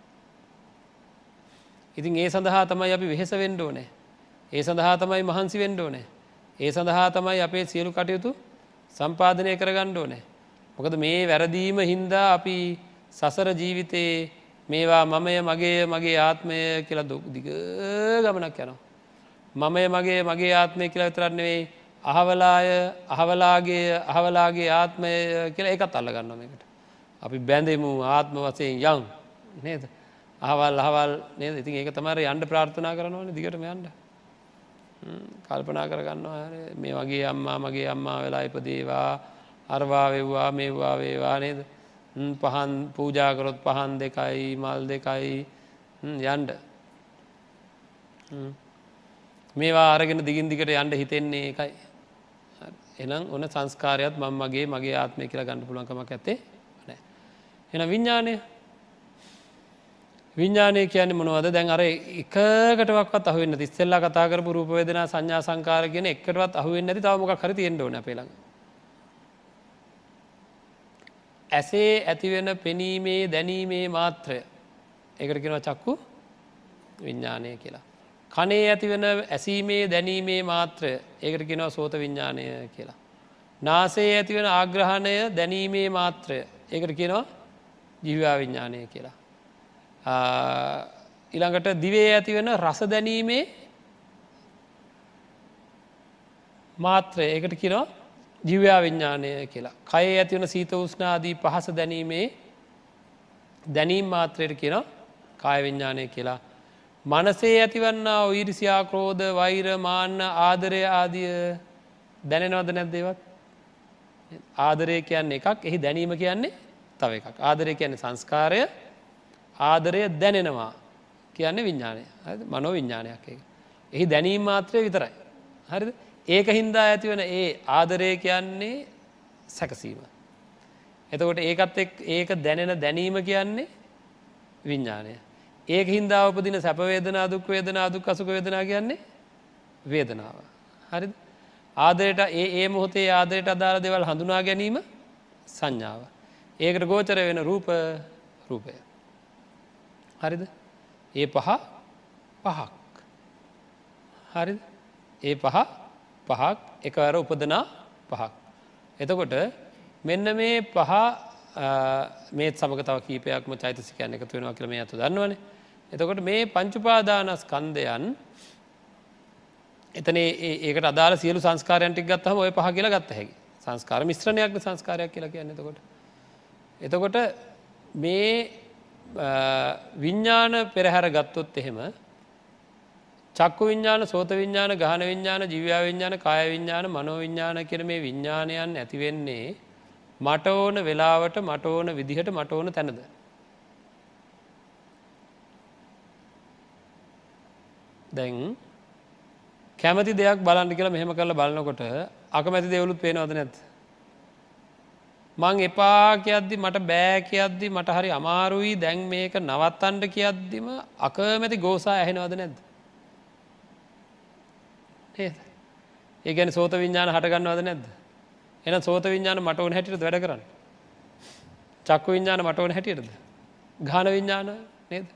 ඉතින් 1.96 2.16
ඒ 2.16 2.28
සඳහා 2.28 2.64
තමයි 2.64 2.92
අපි 2.92 3.07
වෙහෙස 3.07 3.33
වෙන්ඩ 3.35 3.61
ඕනෑ 3.61 3.88
ඒ 4.52 4.62
සඳහා 4.62 4.96
තමයි 4.96 5.22
මහන්සි 5.22 5.59
වෙන්ඩ 5.59 5.81
ඕනෑ 5.81 6.05
ඒ 6.61 6.70
සඳහා 6.70 7.09
තමයි 7.11 7.40
අපේ 7.40 7.64
සියලු 7.64 7.92
කටයුතු 7.92 8.31
සම්පාධනය 8.96 9.57
කරගණ්ඩ 9.57 9.96
ඕනෑ 9.96 10.22
මොකද 10.78 10.94
මේ 10.96 11.26
වැරදීම 11.26 11.78
හින්දා 11.85 12.28
අපි 12.35 12.57
සසර 13.12 13.48
ජීවිතයේ 13.52 14.31
මේවා 14.68 15.05
මමය 15.07 15.42
මගේ 15.42 15.87
මගේ 15.87 16.16
ආත්මය 16.18 16.57
කියලා 16.88 17.05
දුක් 17.05 17.22
දිග 17.26 17.46
ගමනක් 18.24 18.59
යනවා. 18.59 18.78
මමය 19.55 19.88
මගේ 19.88 20.22
මගේ 20.22 20.52
ආත්මය 20.55 20.88
කියලා 20.88 21.11
විතරන්නෙවෙයි 21.11 21.68
අහවලාය 22.05 22.68
අහවලාගේ 23.09 23.87
අහවලාගේ 24.07 24.70
ආත්මය 24.70 25.11
කියලා 25.55 25.72
එකත් 25.72 25.94
අල්ල 25.94 26.09
ගන්නම 26.09 26.40
එකට. 26.40 26.62
අපි 27.22 27.38
බැඳෙමු 27.40 27.90
ආත්ම 28.02 28.37
වසයෙන් 28.38 28.81
යං 28.81 29.05
නේද. 29.62 29.83
අහවල් 30.42 30.78
අහවල් 30.78 31.12
නේද? 31.38 31.55
ඉතින් 31.62 31.74
ඒක 31.74 31.90
තමර 31.94 32.18
යන්ඩ 32.22 32.48
ප්‍රාර්ථනා 32.50 32.96
කරනවන 32.98 33.35
දිගටම 33.35 33.64
යන්ඩ. 33.64 33.87
කල්පනා 35.46 35.87
කරගන්නවා 35.90 36.42
මේ 36.76 36.94
වගේ 36.94 37.24
අම්මා 37.26 37.59
මගේ 37.59 37.88
අම්මා 37.94 38.18
වෙලා 38.24 38.42
ඉපදේවා 38.48 39.11
අරවා 39.68 40.07
වෙව්වා 40.11 40.50
මේවා 40.52 40.96
වේවා 40.98 41.38
නේද? 41.40 41.61
පහන් 42.42 42.72
පූජාකරොත් 42.96 43.59
පහන් 43.66 43.98
දෙකයි 43.98 44.57
මල් 44.57 44.88
දෙකයි. 44.88 45.46
යන්ඩ 46.02 46.50
මේවා 49.57 49.94
අරගෙන 49.94 50.24
දිගින් 50.24 50.48
දිකට 50.48 50.70
යන්ඩ 50.72 50.94
හිතෙන්නේ 50.94 51.48
එකයි 51.52 51.72
එනම් 52.98 53.31
ඔන 53.31 53.44
සංස්කාරයත් 53.46 54.16
මං 54.18 54.35
මගේ 54.40 54.66
මගේ 54.66 54.96
ආත්මය 54.96 55.28
කියලා 55.28 55.46
ගණඩ 55.46 55.68
පුළන්කමක් 55.68 56.11
ඇත්තේ 56.11 56.38
නෑ 56.88 56.98
එන 57.72 57.83
විඤ්ඥානය 57.92 58.35
විඤ්ඥානය 60.36 60.86
කියන්නේ 60.86 61.14
මොනවද 61.14 61.50
දැන් 61.50 61.70
අර 61.70 61.80
එකකටවත් 61.80 63.26
අහුවෙන්න 63.28 63.58
තිස්සෙල්ලා 63.58 64.00
කතා 64.00 64.28
කරපු 64.28 64.52
රූපවේදන 64.52 65.02
සංඥා 65.06 65.42
සංකාර 65.42 65.88
කියන 65.88 66.06
එකටවත් 66.06 66.56
අහුවෙන් 66.56 66.86
නැති 66.86 67.00
තවමක් 67.00 67.38
හරි 67.38 67.54
තියෙන්ට 67.54 67.80
ඕන 67.80 67.98
පෙළඟ 68.02 68.32
ඇසේ 71.50 71.92
ඇතිවෙන 72.06 72.48
පෙනීමේ 72.58 73.28
දැනීමේ 73.28 73.86
මාත්‍රය 73.90 74.38
එකට 75.20 75.42
කෙනව 75.42 75.60
චක්කු 75.60 75.98
විඤ්ඥානය 76.98 77.56
කියලා. 77.56 77.84
කනේ 78.30 78.70
ඇතිවෙන 78.70 79.04
ඇසීමේ 79.04 79.90
දැනීමේ 79.90 80.42
මාත්‍රය 80.44 80.92
ඒකට 81.22 81.46
කෙනව 81.46 81.70
සෝත 81.70 81.92
විඤ්ඥානය 81.94 82.68
කියලා. 82.68 82.98
නාසේ 83.62 84.16
ඇතිවෙන 84.16 84.46
ආග්‍රහණය 84.48 85.16
දැනීමේ 85.36 85.88
මාත්‍රය 85.90 86.38
ඒකට 86.70 86.96
කියනවා 86.96 87.26
ජිව්‍යා 88.02 88.38
විඤ්ඥානය 88.38 88.86
කියලා. 88.86 89.21
ඉළඟට 90.04 91.80
දිවේ 91.80 92.14
ඇතිවෙන 92.14 92.48
රස 92.56 92.80
දැනීමේ 92.90 93.42
මාත්‍රය 96.78 97.24
ඒකට 97.24 97.54
කියනවා 97.60 97.86
ජීවයා 98.44 98.82
විඤ්ඥානය 98.82 99.46
කියලා. 99.46 99.72
කය 99.84 100.18
ඇතිවන 100.18 100.48
සීත 100.48 100.72
උස්නාදී 100.72 101.34
පහස 101.34 101.70
දැනීමේ 101.76 102.32
දැනීම් 103.74 104.06
මාත්‍රයට 104.06 104.58
කියන 104.58 104.82
කාය 105.36 105.62
විඤ්ඥානය 105.62 106.08
කියලා. 106.08 106.38
මනසේ 107.06 107.60
ඇතිවන්න 107.62 108.06
ඔයිරිසියා 108.06 108.84
ක්‍රෝධ 108.84 109.34
වෛර 109.34 109.78
මාන්න 109.78 110.20
ආදරය 110.20 110.82
ආදිය 110.84 111.58
දැනෙනවද 112.30 112.70
නැද්දේවත්. 112.72 113.18
ආදරය 114.58 115.02
කියන්නේ 115.02 115.38
එකක් 115.38 115.64
එහි 115.64 115.78
දැනීම 115.78 116.18
කියන්නේ 116.18 116.52
තව 117.00 117.10
එකක්. 117.18 117.38
ආදරය 117.40 117.74
කියන්නේ 117.74 118.02
සංස්කාරය 118.02 118.66
ආදරය 119.60 120.08
දැනෙනවා 120.10 120.72
කියන්නේ 121.34 121.64
විඤ්ඥානය 121.64 122.02
මනෝ 122.46 122.72
විඤ්ඥානයක් 122.72 123.28
එක. 123.28 123.38
එහි 123.92 124.06
දැනීම් 124.06 124.42
මාත්‍රය 124.42 124.84
විතරයි. 124.84 125.12
හරිද 125.68 125.94
ඒක 126.28 126.46
හින්දා 126.48 126.86
ඇතිවන 126.86 127.20
ඒ 127.20 127.60
ආදරය 127.68 128.16
කියන්නේ 128.18 128.86
සැකසීම. 129.48 129.98
එතකොට 131.12 131.38
ඒකත් 131.40 131.78
එක් 131.78 131.90
ඒක 132.00 132.28
දැනෙන 132.38 132.80
දැනීම 132.80 133.16
කියන්නේ 133.22 133.68
විඤ්ඥානය. 134.64 135.14
ඒක 135.68 135.86
හින්දා 135.88 136.28
උපදින 136.28 136.60
සැපවේදනා 136.60 137.26
දුක් 137.28 137.46
වේදනා 137.46 137.88
දුක් 137.88 138.08
අසුක 138.08 138.26
වේදනා 138.28 138.64
කියන්නේ 138.64 138.98
වේදනාව. 139.84 140.36
හරි 140.90 141.12
ආදරයට 141.76 142.18
ඒ 142.20 142.46
ඒ 142.54 142.68
මොහොතේ 142.68 143.10
ආදරයට 143.10 143.48
අදාළ 143.48 143.82
දෙවල් 143.82 144.04
හඳුනා 144.04 144.42
ගැනීම 144.42 144.78
සංඥාව. 145.48 146.02
ඒකට 146.60 146.84
ගෝචර 146.84 147.18
වෙන 147.18 147.38
රූප 147.40 147.66
රූපය. 148.48 148.74
හරිද 150.22 150.42
ඒ 151.14 151.26
පහ 151.26 151.48
පහක් 152.44 152.70
හරිද 154.35 154.58
ඒ 155.22 155.35
පහ 155.35 155.56
පහක් 156.26 156.58
එකවර 156.85 157.14
උපදනා 157.22 157.62
පහක්. 158.11 158.30
එතකොට 159.00 159.35
මෙන්න 160.04 160.26
මේ 160.37 160.62
පහ 160.74 160.92
මේ 162.32 162.50
සමක 162.52 162.80
තව 162.88 162.98
කීපයක්ම 163.06 163.52
චෛතසිකයන්න 163.56 164.14
එකතු 164.16 164.37
වෙනවා 164.37 164.54
කියම 164.54 164.72
ඇතු 164.74 164.96
දන්නවන. 164.96 165.32
එතකොට 165.92 166.20
මේ 166.20 166.46
පංචුපාදානස් 166.46 167.44
කන්දයන් 167.44 168.04
එතන 169.94 170.16
ඒකට 170.16 170.85
අදාල 170.85 171.18
සියලු 171.18 171.40
සංස්කාරයන්ටික් 171.40 172.06
ගත්තම 172.06 172.38
ඔය 172.38 172.50
පහ 172.50 172.68
කියලා 172.76 172.94
ගත්ත 172.96 173.11
හැකි 173.18 173.35
සංස්කාර 173.64 174.02
මිශ්‍රණයක්ද 174.04 174.56
සංස්කාරයක් 174.58 175.11
කියලා 175.14 175.35
කියන්න 175.35 175.52
එතකොට. 175.54 175.78
එතකොට 176.80 177.16
මේ 177.94 178.62
විඤ්ඥාන 179.14 180.70
පෙරහැර 180.72 181.07
ගත්තොත් 181.11 181.57
එහෙම 181.57 181.79
චක්කු 183.37 183.64
විඤ්ඥාන 183.64 184.07
සෝත 184.07 184.31
විඤ්ඥාන 184.31 184.72
ගහන 184.75 185.03
විඤ්ඥාන 185.03 185.42
ජීවයා 185.44 185.83
විඤ්ඥාන 185.83 186.18
කාය 186.18 186.51
විඤ්ඥාන 186.51 186.87
මනෝ 186.88 187.18
විඤ්ඥාන 187.18 187.61
කර 187.66 187.85
මේ 187.85 188.01
විඤ්ඥානයන් 188.01 188.77
ඇතිවෙන්නේ 188.77 189.57
මට 190.20 190.46
ඕන 190.48 190.85
වෙලාවට 190.85 191.37
මට 191.40 191.66
ඕන 191.66 191.96
විදිහට 191.96 192.31
මට 192.31 192.53
ඕන 192.53 192.72
තැනද. 192.72 193.01
දැන් 198.12 198.57
කැමති 199.79 200.12
දෙයක් 200.12 200.40
බලන්න 200.40 200.77
කියලා 200.77 200.90
මෙහෙම 200.90 201.12
කරලා 201.14 201.37
බලන්නකොට 201.37 201.83
අකමැති 202.33 202.68
දෙවලුත් 202.68 203.01
පේනවද 203.01 203.33
නැත්. 203.33 203.55
මං 205.38 205.60
එපා 205.60 206.18
කියද්දි 206.18 206.56
මට 206.56 206.78
බෑ 206.82 207.22
කියද්දි 207.22 207.70
මට 207.70 207.88
හරි 207.88 208.10
අමාරුයි. 208.10 208.76
දැන් 208.76 209.08
මේක 209.08 209.34
නවත්තන්ට 209.34 210.04
කියද්දිම 210.08 210.68
අකමැති 210.98 211.56
ගෝසා 211.56 211.96
ඇහෙනවද 211.96 212.36
නැද්ද. 212.36 212.56
නේද? 215.16 215.34
ඒ 216.24 216.34
ගැන 216.34 216.52
සෝත 216.52 216.72
විඤ්ඥාන 216.72 217.08
හටගන්නවද 217.08 217.64
නැද්ද? 217.64 217.84
එන 218.66 218.82
සෝත 218.82 219.04
විඤ්ඥාන 219.04 219.40
මට 219.40 219.58
ඕන 219.60 219.72
හැටිට 219.72 220.00
වැඩ 220.00 220.20
කරන්න? 220.20 220.42
චක්ක 221.86 222.06
විඤ්ඥාන 222.08 222.44
මට 222.44 222.58
ඕන 222.58 222.72
හැටියටද? 222.72 223.10
ගාන 223.78 224.06
විඤ්ඥාන 224.06 224.52
නේද? 224.90 225.06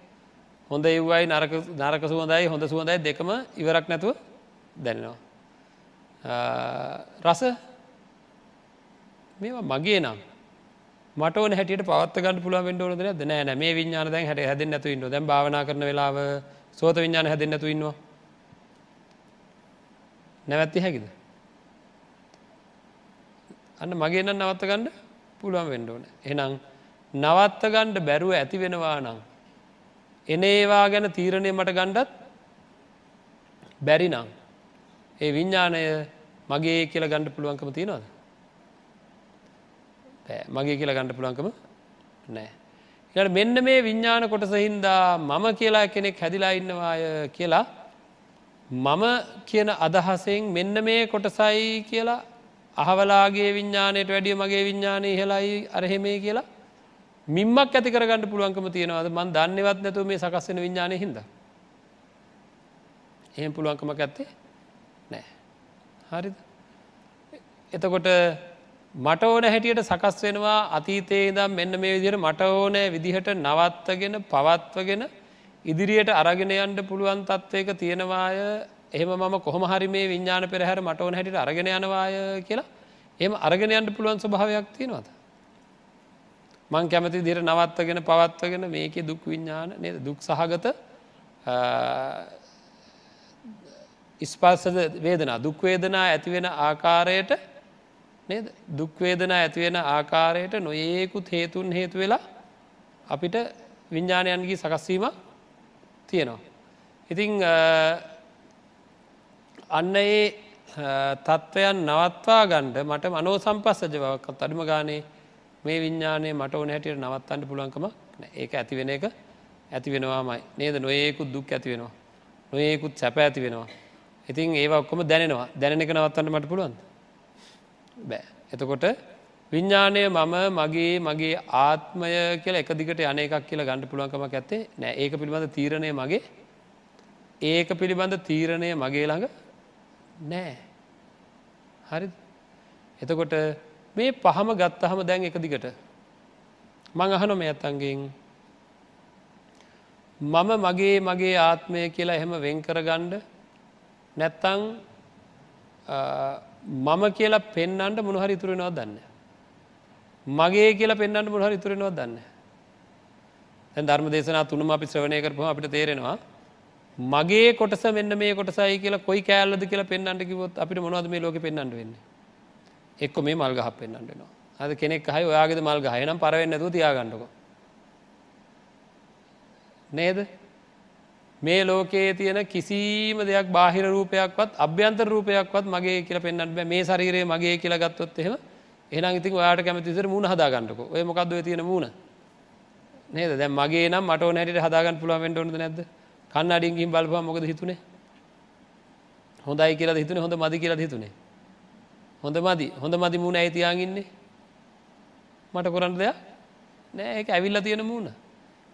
හොඳ 0.70 0.85
එව්වයි 0.87 1.26
නරක 1.26 1.52
නරක 1.76 2.02
සුවඳයි 2.05 2.46
හොඳ 2.46 2.64
සුවඳයි 2.64 2.98
දෙකම 2.98 3.31
ඉවරක් 3.57 3.87
නැතුව 3.88 4.16
දැන්නවා. 4.76 5.16
රස? 7.22 7.42
මේවා 9.40 9.61
මගේ 9.62 10.01
නම් 10.01 10.18
මට 11.16 11.37
හැට 11.55 11.83
පවත් 11.83 12.16
ගන්න 12.18 12.42
පුළුව 12.42 12.64
වෙන්ඩ 12.64 12.83
ෝද 12.83 13.22
නෑ 13.25 13.55
මේ 13.55 13.75
විඤ්ඥාන 13.75 14.11
දැන් 14.11 14.27
හැට 14.27 14.38
හැද 14.38 14.62
නැතු 14.64 14.88
ඉන්න 14.88 15.11
දැන් 15.11 15.27
භාවනා 15.27 15.64
කරන 15.64 15.81
වෙලාව 15.81 16.16
සෝත 16.72 16.96
විඤ්ඥාන 16.96 17.27
හැදෙන් 17.27 17.51
නැතු 17.51 17.66
ඉන්නවා 17.66 17.94
නැවැත්ති 20.46 20.81
හැකිද. 20.81 21.07
අන්න 23.81 23.90
මගේ 23.90 24.22
නම් 24.22 24.38
නවත්ත 24.38 24.64
ගණ්ඩ 24.64 24.92
පුළුවන් 25.40 25.70
වෙන්ඩ 25.70 25.90
ඕන. 25.90 26.05
එනම් 26.25 26.59
නවත්ත 27.14 27.62
ගණ්ඩ 27.66 27.99
බැරුව 28.01 28.33
ඇති 28.33 28.58
වෙනවා 28.58 29.00
නං. 29.00 29.19
එන 30.29 30.44
ඒවා 30.44 30.88
ගැන 30.88 31.11
තීරණය 31.11 31.52
මට 31.52 31.71
ගණ්ඩත් 31.71 32.11
බැරි 33.83 34.08
නං. 34.08 34.29
ඒ 35.21 35.33
විඤ්ඥානය 35.33 36.06
මගේ 36.48 36.87
කියල 36.87 37.08
ගණ්ඩ 37.08 37.35
පුළුවන්කම 37.35 37.73
තියෙනවාද. 37.73 38.15
මගේ 40.48 40.77
කියලා 40.77 40.94
ගණ්ඩ 40.94 41.16
පුළුවන්කම 41.16 41.48
නෑ. 42.29 42.50
එට 43.16 43.31
මෙන්න 43.31 43.54
මේ 43.62 43.81
විඤ්ඥාන 43.81 44.29
කොටසහින්දා 44.29 45.18
මම 45.18 45.44
කියලා 45.54 45.87
කෙනෙක් 45.88 46.18
හැදිලා 46.20 46.52
ඉන්නවාය 46.52 47.29
කියලා 47.29 47.64
මම 48.70 49.04
කියන 49.46 49.68
අදහසෙන් 49.79 50.52
මෙන්න 50.52 50.85
මේ 50.85 51.06
කොටසයි 51.06 51.85
කියලා 51.85 52.20
අහවලාගේ 52.77 53.50
විඤ්ඥානයට 53.52 54.08
වැඩිය 54.08 54.35
මගේ 54.35 54.64
විඤ්ඥානය 54.64 55.10
හෙලයි 55.12 55.68
අරහෙමේ 55.72 56.18
කියලා 56.20 56.44
මින්මක් 57.29 57.74
ඇති 57.74 57.90
කරගන්න 57.90 58.27
පුළුවන්කම 58.27 58.66
තියෙනවද 58.70 59.08
මන් 59.08 59.33
දන්නවත් 59.33 59.79
නැතුව 59.81 60.06
මේ 60.06 60.18
සකස්සෙන 60.18 60.58
විඤ්ඥානය 60.58 60.98
හිද. 60.98 61.16
එහෙම 63.35 63.52
පුළුවන්කමක් 63.52 64.00
ඇත්තේ 64.00 64.29
නෑ. 65.10 65.24
හරිද. 66.10 66.37
එතකොට 67.72 68.06
මට 68.97 69.23
ඕන 69.25 69.44
හැටියට 69.44 69.81
සකස් 69.83 70.23
වෙනවා 70.25 70.59
අතීතයේ 70.73 71.33
දම් 71.33 71.53
මෙන්න 71.53 71.81
මේ 71.81 71.97
විදිහට 71.97 72.17
මට 72.19 72.40
ඕනෑ 72.42 72.90
විදිහට 72.90 73.29
නවත්තගෙන 73.37 74.15
පවත්වගෙන 74.25 75.03
ඉදිරියට 75.65 76.11
අරගෙන 76.11 76.51
යන්ට 76.51 76.81
පුළුවන් 76.88 77.25
තත්ත්වයක 77.25 77.77
තියෙනවාය. 77.77 78.38
එහෙම 78.90 79.11
මම 79.11 79.35
කොහොම 79.40 79.65
හරි 79.65 79.88
මේ 79.88 80.09
විඤ්ඥාන 80.09 80.49
පෙරහැර 80.49 80.81
මට 80.81 81.01
ඕන 81.01 81.15
හැටිට 81.15 81.37
අරගෙන 81.37 81.69
යනවාය 81.69 82.40
කියලා. 82.42 82.65
එම 83.21 83.35
අරගෙන 83.38 83.71
යන්ට 83.71 83.90
පුළුවන් 83.97 84.19
ස්වභාවයක් 84.19 84.71
තියෙනවද. 84.77 85.09
මං 86.71 86.88
කැමති 86.88 87.21
දිර 87.21 87.42
නවත්තගෙන 87.42 88.01
පවත්වගෙන 88.03 88.65
මේක 88.71 88.97
දුක් 89.07 89.21
විඤ්ඥාන 89.27 89.77
නද? 89.77 90.01
දුක් 90.07 90.19
සහගත 90.21 90.73
ස්පාසද 94.21 94.79
වේදනා 95.03 95.37
දුක්වේදනා 95.38 96.07
ඇතිවෙන 96.07 96.49
ආකාරයට 96.49 97.56
නේද 98.29 98.46
දුක්වේදනා 98.79 99.38
ඇතිවෙන 99.38 99.77
ආකාරයට 99.77 100.54
නොඒකුත් 100.60 101.27
හේතුන් 101.33 101.72
හේතු 101.72 101.98
වෙලා 101.98 102.22
අපිට 103.06 103.37
විඤ්ඥානයන්ගේ 103.92 104.56
සකස්වීම 104.56 105.04
තියෙනවා. 106.08 106.40
ඉතිං 107.10 107.33
අන්න 109.70 109.96
ඒ 109.96 110.22
තත්ත්වයන් 111.18 111.79
නවත්වා 111.87 112.42
ගණ්ඩ 112.46 112.77
මට 112.85 113.04
මනෝ 113.08 113.37
සම්පස්සජ 113.38 113.94
බවක්ත් 113.94 114.42
අඩුම 114.42 114.62
ගානේ 114.64 115.00
මේ 115.64 115.79
විඤ්ඥානය 115.81 116.33
මට 116.33 116.54
ඕන 116.54 116.70
හැටියට 116.70 116.98
නවත්තන්න 116.98 117.48
පුළුවන්කම 117.48 117.87
ඒක 118.35 118.54
ඇතිවෙන 118.54 118.90
එක 118.90 119.04
ඇති 119.72 119.92
වෙනවාමයි 119.92 120.42
නේද 120.58 120.77
නොඒකුත් 120.79 121.29
දුක් 121.33 121.52
ඇති 121.52 121.70
වෙනවා. 121.72 121.92
නොඒකුත් 122.52 122.98
සැප 122.98 123.16
ඇති 123.18 123.40
වෙනවා. 123.40 123.68
ඉතින් 124.29 124.56
ඒ 124.56 124.68
ඔක්කොම 124.70 125.00
දැනෙනවා 125.04 125.48
දැන 125.54 125.81
එක 125.81 125.90
නවත්තන්න 125.90 126.33
මට 126.33 126.48
පුළුවන් 126.48 126.74
බෑ. 127.97 128.25
එතකොට 128.53 128.85
විඤ්ඥානය 129.53 130.03
මම 130.09 130.35
මගේ 130.53 130.99
මගේ 131.01 131.37
ආත්මය 131.61 132.11
කියලා 132.42 132.63
එක 132.63 132.71
දිගට 132.75 133.01
යන 133.03 133.19
එකක් 133.19 133.47
කියලා 133.49 133.69
ගණඩ 133.69 133.90
පුළුවන්කමක් 133.90 134.35
ඇත්තේ 134.35 134.69
නෑ. 134.79 134.92
ඒක 134.94 135.13
පිළිබඳ 135.13 135.53
තීරණය 135.53 135.92
මගේ. 135.92 136.23
ඒක 137.42 137.69
පිළිබඳ 137.71 138.17
තීරණය 138.25 138.75
මගේ 138.75 139.07
ළඟ 139.07 139.29
නෑ. 140.23 140.57
හරි 141.87 142.11
එතකොට 143.01 143.35
මේ 143.97 144.13
පහම 144.15 144.49
ගත්තහම 144.53 145.01
දැන් 145.07 145.25
එක 145.25 145.38
දිගට 145.38 145.67
මං 146.94 147.13
අහනො 147.13 147.35
මේ 147.35 147.49
ඇත්තන්ගෙන් 147.49 148.11
මම 150.21 150.51
මගේ 150.59 151.01
මගේ 151.01 151.37
ආත්මය 151.38 151.90
කියලා 151.90 152.17
එහෙම 152.17 152.33
වෙන් 152.40 152.63
කරගණ්ඩ 152.63 153.23
නැත්තං 154.17 154.63
මම 156.67 157.12
කියලා 157.12 157.38
පෙන්නන්ට 157.54 157.98
මොනහරි 158.00 158.33
ඉතුරෙනවා 158.33 158.71
දන්න. 158.71 158.98
මගේ 160.27 160.75
කියලා 160.75 160.94
පෙන්න්නට 160.94 161.31
මොහරි 161.31 161.54
ඉතුරෙනවා 161.54 161.90
දන්න. 161.90 162.19
ධර්ම 163.77 164.10
දේශනා 164.10 164.44
තුනම 164.44 164.71
අපි 164.71 164.87
ශ්‍රවණය 164.87 165.23
කරපම 165.23 165.42
අපිට 165.42 165.71
තේරෙනවා 165.71 166.19
මගේ 166.98 167.56
කොටස 167.56 167.85
මෙන්න 167.92 168.19
මේ 168.19 168.35
කොටසයි 168.35 168.79
කියලා 168.79 168.98
කොයි 168.98 169.23
කෑල්ලද 169.23 169.62
කියලා 169.62 169.85
පෙන්න්නට 169.85 170.25
කිවොත් 170.25 170.58
අපිට 170.58 170.79
මොනවද 170.79 171.08
මේ 171.08 171.21
ලෝක 171.21 171.38
පෙන්න්නට 171.38 171.75
වෙන්න? 171.75 171.94
එක්ක 172.98 173.17
මේ 173.19 173.35
මල්ගහ 173.35 173.71
පෙන්න්නටනවා 173.79 174.37
අද 174.60 174.75
කෙනෙක් 174.75 175.06
හයි 175.06 175.25
ඔයාගෙද 175.25 175.60
මල්ගහ 175.60 175.92
නම් 176.06 176.19
පරවෙන්න 176.19 176.58
තු 176.58 176.71
තියාගන්නක. 176.71 177.29
නේද? 179.90 180.27
මේ 181.43 181.65
ලෝකයේ 181.65 182.15
තියෙන 182.15 182.47
කිසිීම 182.47 183.19
දෙයක් 183.21 183.53
බාහිර 183.53 183.85
රූපයක්වත් 183.85 184.57
අභ්‍යන්තර 184.59 185.07
රූපයක්වත් 185.07 185.65
මගේ 185.67 186.03
කියල 186.03 186.21
පෙන්න්නට 186.21 186.55
බෑ. 186.55 186.65
මේ 186.65 186.85
ශරීරයේ 186.85 187.25
මගේ 187.25 187.59
කියලා 187.59 187.79
ගත්තොත් 187.79 188.19
එහෙම. 188.19 188.37
එහනම් 188.93 189.17
ඉතින් 189.17 189.33
ඔයාට 189.33 189.65
කැමතිසර 189.65 190.07
මුණ 190.09 190.25
හදාගන්නක. 190.25 190.81
ඔය 190.93 191.03
මොකක්ද 191.05 191.45
තියෙන 191.45 191.65
මුණ? 191.65 191.91
නේද? 193.13 193.39
දැ 193.39 193.49
මගේ 193.49 193.89
නම් 193.89 194.05
මට 194.05 194.23
නැට 194.33 194.57
හදාගන්න 194.57 195.01
පුළුවන්ට 195.01 195.37
ඕොද 195.37 195.53
නැද 195.55 195.79
කන්න 196.33 196.53
අඩින්ගින් 196.53 196.91
බලපා 196.91 197.23
මොකද 197.23 197.45
හිතුනේ? 197.45 197.79
හොඳයි 199.47 199.77
කියලා 199.77 199.95
හිතුන? 199.95 200.19
හොඳ 200.19 200.35
මදි 200.35 200.59
කියලා 200.59 200.81
හිතුනේ? 200.81 201.13
හොඳ 202.23 202.37
මදි. 202.37 202.73
හොඳ 202.81 202.95
මදි 202.95 203.19
මුණ 203.19 203.37
ඇතියාගන්නේ 203.37 204.07
මට 205.55 205.69
කොරන්න 205.69 205.99
දෙයක් 205.99 206.17
නෑ. 206.95 207.21
එක 207.21 207.29
ඇවිල්ල 207.29 207.61
තියෙන 207.63 207.85
මුණ. 207.85 208.09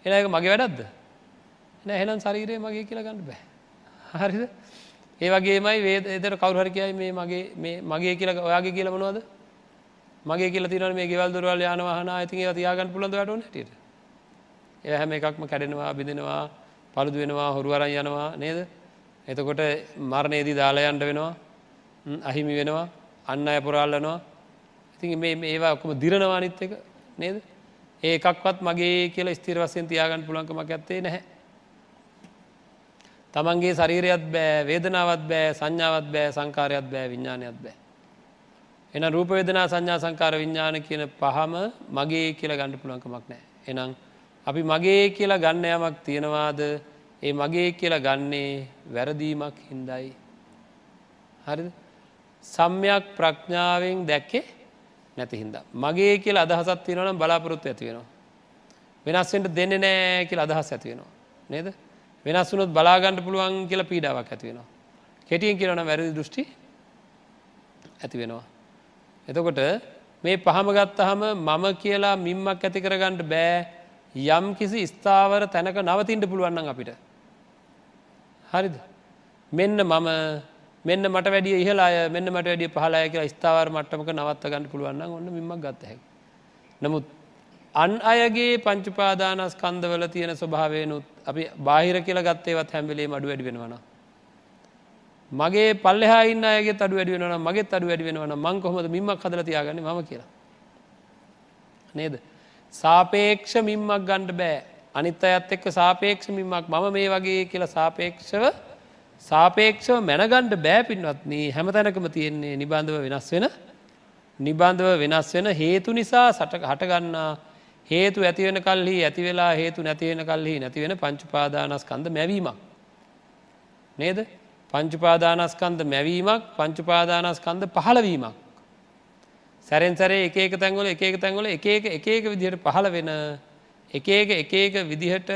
එන 0.05 0.13
එක 0.13 0.29
මගේ 0.31 0.51
වැඩක්ද? 0.55 1.01
නැහෙනම් 1.85 2.18
ශරීරය 2.18 2.59
මගේ 2.59 2.85
කියලා 2.85 3.05
ගන්න 3.05 3.22
බෑ. 3.22 3.41
හරිද? 4.14 4.49
ඒ 5.20 5.30
වගේමයි 5.30 5.78
වේද 5.83 6.07
එතර 6.09 6.35
කවුහර 6.37 6.68
කියයි 6.68 6.93
මේ 6.93 7.12
මගේ 7.12 7.45
මේ 7.57 7.80
මගේ 7.83 8.14
කියලා 8.16 8.43
ඔයාගේ 8.43 8.72
කියල 8.72 8.91
මනවාද? 8.91 9.22
මගේ 10.24 10.51
කියල 10.51 10.68
තින 10.68 10.85
මේ 10.95 11.07
ගෙවල් 11.07 11.33
දුරවල් 11.33 11.62
යන 11.62 11.80
වහන 11.80 12.09
ඇති 12.09 12.37
තියාගන්න 12.53 12.93
පුළඳ 12.93 13.14
වැටන 13.14 13.43
ට 13.45 13.57
එය 14.85 14.93
හැම 14.93 15.12
එකක්ම 15.12 15.43
කැඩෙනවා 15.45 15.93
බිඳෙනවා 15.93 16.51
පළුදු 16.95 17.18
වෙනවා 17.18 17.51
හොරුවරන් 17.53 17.91
යනවා 17.93 18.37
නේද? 18.37 18.59
එතකොට 19.28 19.61
මරණයේදී 19.97 20.55
දාලායන්ට 20.55 21.03
වෙනවා 21.03 21.33
අහිමි 22.24 22.55
වෙනවා 22.57 22.87
අන්න 23.26 23.49
අය 23.49 23.61
පුරාල්ලනවා. 23.61 24.20
ඉතින් 24.95 25.18
මේ 25.18 25.35
ඒවා 25.45 25.72
ඔක්කොම 25.72 25.91
දිරනවා 25.95 26.37
අනිත් 26.37 26.62
එක 26.62 26.72
නේද? 27.18 27.43
ඒකක්වත් 28.03 28.59
මගේ 28.61 29.11
කියලා 29.14 29.35
ස්තිර 29.35 29.59
වසයෙන් 29.59 29.87
තියාගන්න 29.87 30.26
පුළන්කමක් 30.26 30.70
ඇත්තේ 30.70 31.01
නැහැ. 31.01 31.32
තමන්ගේ 33.35 33.74
ශරීරයත් 33.74 34.24
බෑ 34.30 34.64
වේදනාවත් 34.64 35.22
බෑ 35.28 35.55
සංඥාවත් 35.55 36.07
බෑ 36.14 36.33
සංකාරයක් 36.33 36.87
බෑ 36.93 37.07
විඤ්ඥානයක් 37.09 37.57
බෑ. 37.64 37.76
එන 38.95 39.05
රූපවේදනා 39.09 39.66
සංඥා 39.68 39.99
සංකාර 39.99 40.35
විඤ්ඥාන 40.35 40.76
කියන 40.83 41.03
පහම 41.20 41.55
මගේ 41.91 42.33
කියලා 42.35 42.59
ගණඩ 42.61 42.80
පුළන්කමක් 42.83 43.24
නෑ. 43.28 43.43
එනම් 43.66 43.95
අපි 44.47 44.62
මගේ 44.62 45.05
කියලා 45.11 45.39
ගන්න 45.39 45.64
යමක් 45.66 45.97
තියෙනවාද 46.05 46.61
ඒ 47.22 47.33
මගේ 47.33 47.68
කියලා 47.72 48.01
ගන්නේ 48.01 48.66
වැරදීමක් 48.95 49.57
හින්දයි. 49.68 50.11
හරි 51.47 51.64
සම්යක් 52.45 53.05
ප්‍රඥාවෙන් 53.16 54.05
දැක්කේ 54.07 54.45
නැති 55.16 55.37
හින්ද. 55.37 55.57
මගේ 55.74 56.18
කියලා 56.18 56.45
අදහසත් 56.45 56.85
තියෙනවනම් 56.85 57.18
බලාපොරොත්තු 57.18 57.68
ඇති 57.68 57.87
වෙනවා. 57.87 58.09
වෙනස්වෙන්ට 59.07 59.49
දෙන්න 59.51 59.74
නෑ 59.80 60.26
කියලා 60.28 60.47
අදහස් 60.49 60.72
ඇති 60.72 60.89
වෙනවා. 60.91 61.11
නේද? 61.51 61.68
වෙනස් 62.27 62.53
වුනොත් 62.53 62.70
බලාගණඩ 62.70 63.25
පුළුවන් 63.25 63.66
කියලා 63.68 63.91
පීඩාවක් 63.93 64.33
ඇති 64.33 64.47
වෙනවා. 64.49 64.66
කෙටියෙන් 65.29 65.59
කියරන 65.59 65.83
වැරදි 65.83 66.12
දෘෂ්ටි 66.12 66.43
ඇති 68.03 68.16
වෙනවා. 68.18 68.45
එතකොට 69.29 69.61
මේ 70.25 70.37
පහම 70.39 70.68
ගත්තහම 70.70 71.23
මම 71.37 71.64
කියලා 71.77 72.16
මින්මක් 72.18 72.62
ඇති 72.62 72.81
කරගන්නට 72.81 73.23
බෑ 73.25 73.57
යම් 74.31 74.55
කිසි 74.55 74.87
ස්ථාවර 74.87 75.43
තැනක 75.49 75.79
නවතින්ට 75.81 76.27
පුළුවන්න 76.27 76.68
අපිට. 76.68 76.95
හරිද. 78.45 78.77
මෙන්න 79.53 79.77
මම 79.83 80.09
මෙන්න 80.85 81.05
මට 81.07 81.27
වැඩිය 81.27 81.57
ඉහලාය 81.62 82.09
මෙන්න 82.09 82.27
මට 82.27 82.47
වැඩිය 82.47 82.68
පහලාය 82.68 83.11
කියලා 83.11 83.29
ස්ථාවර 83.29 83.70
මට්ටමක 83.70 84.09
නවත්ත 84.11 84.45
ගන්න 84.45 84.68
පුළුවන්න 84.68 85.03
ඔන්න 85.09 85.29
මින්මක් 85.31 85.64
ගත්තහැ. 85.64 85.99
නමුත් 86.83 87.05
අන් 87.75 88.01
අයගේ 88.03 88.59
පංචුපාදානස් 88.59 89.55
කන්දවල 89.55 90.05
තියෙන 90.09 90.33
ස්වභාවයනුත් 90.33 91.05
අපි 91.27 91.43
බාහිර 91.59 91.97
කියල 92.03 92.18
ගත්තේවත් 92.18 92.70
හැම්බිලේ 92.70 93.09
අඩු 93.09 93.29
වැඩි 93.29 93.45
වෙනවන. 93.45 93.75
මගේ 95.33 95.70
පල්ලෙහාන්න 95.77 96.45
අයගේ 96.45 96.77
අඩු 96.79 96.97
වැඩි 96.97 97.12
වෙන 97.14 97.39
මගේ 97.41 97.64
අඩු 97.70 97.87
වැඩි 97.87 98.05
වෙනවන 98.05 98.35
මං 98.37 98.61
කොහොමද 98.61 98.89
මින්මක් 98.89 99.25
හදල 99.25 99.43
තියාගන්න 99.43 99.81
ම 99.81 100.03
කියලා. 100.05 100.29
නේද. 101.95 102.14
සාපේක්ෂ 102.75 103.55
මින්මක් 103.62 104.05
ගණ්ඩ 104.09 104.37
බෑ 104.37 104.59
අනිත් 104.95 105.25
අයත් 105.25 105.53
එක්ක 105.57 105.64
සාපේක්ෂ 105.70 106.29
මින්මක් 106.31 106.68
මම 106.68 106.93
මේ 106.93 107.09
වගේ 107.09 107.49
කියලා 107.53 107.68
සාපේක්ෂව 107.68 108.45
සාපේක්ෂව 109.23 109.97
මැනගණ්ඩ 110.03 110.55
බෑපින්වත්න 110.66 111.33
හැම 111.57 111.73
තැනකම 111.77 112.09
තියෙන්නේ 112.16 112.57
නිබන්ධව 112.57 113.01
වෙනස් 113.07 113.31
වෙන 113.33 113.49
නිබන්ධව 114.41 114.93
වෙනස් 115.03 115.33
වෙන 115.35 115.49
හේතු 115.55 115.97
නිසා 116.01 116.27
සට 116.33 116.62
හටගන්නා 116.62 117.31
හේතු 117.93 118.20
ඇතිවෙන 118.22 118.59
කල්හි 118.61 118.97
ඇති 119.05 119.22
වෙලා 119.22 119.53
හේතු 119.55 119.82
නැතිවෙන 119.82 120.22
කල්හි 120.24 120.55
නැතිවෙන 120.61 120.95
පංචුපාදානස්කන්ද 120.99 122.07
මැවීමක්. 122.11 122.57
නේද 123.99 124.18
පංචුපාදානස්කන්ද 124.74 125.80
මැවීමක් 125.84 126.43
පංචුපාදානස්කන්ද 126.59 127.62
පහළවීමක්. 127.76 128.34
සැරෙන් 129.66 129.97
සැරේ 129.97 130.26
එක 130.26 130.36
එක 130.36 130.55
තැන්ගොල 130.59 130.86
එක 130.86 131.03
එක 131.03 131.20
තැන්ගොල 131.20 131.47
එක 131.47 131.66
එක 131.66 131.84
එක 131.88 132.07
එක 132.09 132.24
විදිහට 132.26 132.62
පහළ 132.64 132.88
වෙන 132.90 133.11
එක 133.90 134.09
එක 134.11 134.30
එක 134.32 134.53
එක 134.55 134.74
විදිහට 134.88 135.30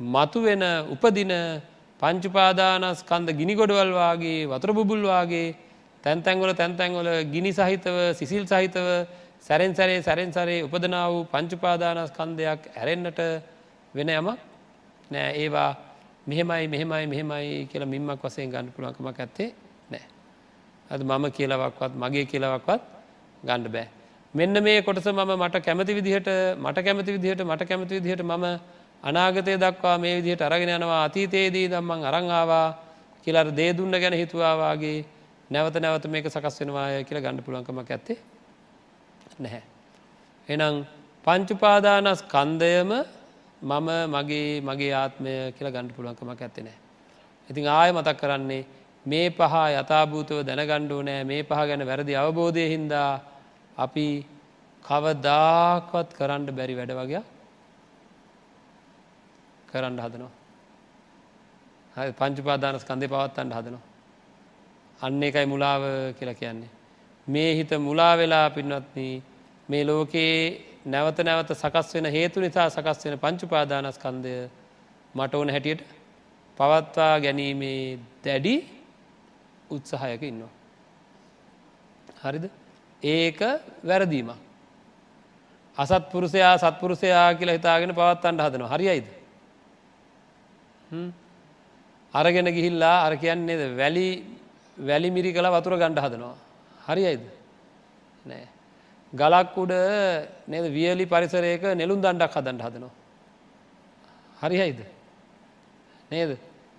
මතු 0.00 0.38
වෙන 0.42 0.62
උපදින 0.94 1.32
පංචුපාදානස්කන්ද 2.00 3.28
ගිනිගොඩවල්වාගේ 3.40 4.46
වතුර 4.46 4.70
බුබුල්වාගේ 4.72 5.54
තැන්තැන්ගොල 6.04 6.54
තැන්තැන්ගොල 6.54 7.08
ගිනි 7.34 7.52
සහිතව 7.52 8.14
සිසිල් 8.14 8.44
සහිතව 8.44 8.86
සැරෙන් 9.42 9.74
සැරේ 9.74 10.02
සැරෙන් 10.02 10.32
සරේ 10.32 10.62
උපදනා 10.62 11.06
වූ 11.08 11.24
පංචුපාදානස්කන්දයක් 11.26 12.60
ඇරෙන්න්නට 12.72 13.20
වෙන 13.94 14.10
යම 14.10 14.28
නෑ 15.10 15.30
ඒවා 15.36 15.70
මෙහෙමයි 16.26 16.68
මෙහෙමයි 16.68 17.06
මෙහෙමයි 17.06 17.66
කියලා 17.66 17.88
මින්මක් 17.88 18.22
වසයෙන් 18.22 18.50
ගන්න 18.50 18.68
පුළුවන්කමක් 18.70 19.18
ඇත්තේ 19.18 19.48
නෑ. 19.90 20.04
අද 20.88 21.02
මම 21.02 21.24
කියලවක්වත් 21.30 21.92
මගේ 21.96 22.24
කියලවක්වත් 22.24 22.82
ගණ්ඩ 23.42 23.68
බෑ. 23.68 23.88
මෙන්න 24.34 24.62
මේ 24.62 24.82
කොටස 24.82 25.06
මම 25.08 25.32
මට 25.36 25.56
කැමති 25.60 25.92
විදිහට 25.92 26.28
මට 26.56 26.78
කැමති 26.80 27.12
විදිහට 27.12 27.42
මට 27.42 27.62
කැමති 27.64 27.94
විදිහට 27.96 28.22
මම 28.22 28.46
අනාගතය 29.02 29.56
දක්වා 29.56 29.96
මේ 29.98 30.14
විදිහට 30.18 30.42
අරගෙන 30.42 30.70
යනවා 30.70 31.02
අතීතයේදී 31.04 31.66
දම්මන් 31.68 32.04
අරංආවා 32.04 32.66
කියලර 33.26 33.50
දේදුන්න 33.52 33.94
ගැන 33.94 34.14
හිතුවාවාගේ 34.14 34.98
නැවත 35.50 35.76
නැවත 35.76 36.06
මේක 36.06 36.30
සකස් 36.30 36.60
වෙනවාය 36.60 37.02
කියලා 37.04 37.24
ගණඩ 37.24 37.44
පුළන්කමක් 37.44 37.90
ඇත්තේ 37.90 38.18
නැහැ. 39.38 39.62
එනම් 40.48 40.84
පංචුපාදානස් 41.24 42.22
කන්දයම 42.24 42.90
මම 43.62 43.88
මගේ 44.08 44.60
මගේ 44.60 44.92
ආත්මය 44.94 45.32
කියලා 45.52 45.72
ගණඩ 45.72 45.96
පුළුවන්කමක් 45.96 46.40
ඇත්තෙනෑ. 46.40 46.78
ඉතින් 47.50 47.66
ආය 47.68 47.90
මතක් 47.92 48.16
කරන්නේ 48.16 48.62
මේ 49.06 49.30
පහ 49.30 49.54
යථභූතව 49.72 50.38
දැනගණ්ඩුව 50.42 51.00
නෑ 51.02 51.24
මේ 51.24 51.42
පහ 51.42 51.60
ගැන 51.68 51.82
වැරදි 51.82 52.12
අවබෝධය 52.14 52.64
හින්දා 52.68 53.10
අපි 53.76 54.06
කවදාක්වත් 54.84 56.08
කරන්න 56.18 56.46
බැරි 56.50 56.74
වැඩ 56.74 56.92
වගේ 56.92 57.22
කරන්න 59.68 59.98
හදනවා 59.98 60.32
පංචුපාදානස් 62.12 62.84
කන්දේ 62.84 63.08
පවත්තන්ට 63.08 63.54
හදනවා 63.54 63.84
අන්න 65.00 65.22
එකයි 65.22 65.46
මුලාව 65.46 65.82
කියලා 66.18 66.34
කියන්නේ 66.34 66.70
මේ 67.26 67.54
හිත 67.54 67.70
මුලා 67.78 68.16
වෙලා 68.16 68.50
පින්වත්න 68.50 69.22
මේ 69.68 69.84
ලෝකයේ 69.84 70.36
නැවත 70.84 71.18
නැවත 71.20 71.50
සකස් 71.52 71.94
වෙන 71.94 72.06
හේතු 72.06 72.40
නිසා 72.40 72.68
සකස් 72.68 73.04
වෙන 73.04 73.18
පංචුපාදානස්කන්දය 73.18 74.34
මට 75.14 75.34
ඕන 75.34 75.50
හැටියට 75.50 75.82
පවත්වා 76.58 77.20
ගැනීමේ 77.20 77.98
දැඩි 78.24 78.54
උත්සාහයක 79.70 80.22
ඉන්නවා. 80.22 80.50
හරිද 82.22 82.44
ඒක 83.02 83.40
වැරදීමක්. 83.84 84.36
අසත්පුරුෂයා 85.76 86.58
සත්පුරුෂයා 86.58 87.34
කියලා 87.34 87.54
හිතාගෙන 87.54 87.94
පවත්තන්ට 87.94 88.42
හදනවා 88.42 88.68
හරියිද. 88.68 89.06
අරගෙන 92.14 92.48
ගිහිල්ලා 92.48 92.96
අර 93.06 93.16
කියන්නේද 93.16 93.76
වැලි 93.76 94.06
වැලි 94.78 95.10
මිරි 95.10 95.32
කළ 95.32 95.48
වතුර 95.48 95.76
ගණ්ඩ 95.76 96.00
හදනවා. 96.00 96.36
හරියිද 96.92 97.24
නෑ. 98.24 98.46
ගලක් 99.12 99.56
උඩ 99.56 99.74
නද 100.48 100.66
වියලි 100.70 101.06
පරිසරයක 101.06 101.64
නෙළුම් 101.74 102.00
දණ්ඩක් 102.00 102.34
හදන්ට 102.34 102.62
හදනවා. 102.62 102.94
හරිහයිද 104.38 104.80
නේද 106.10 106.30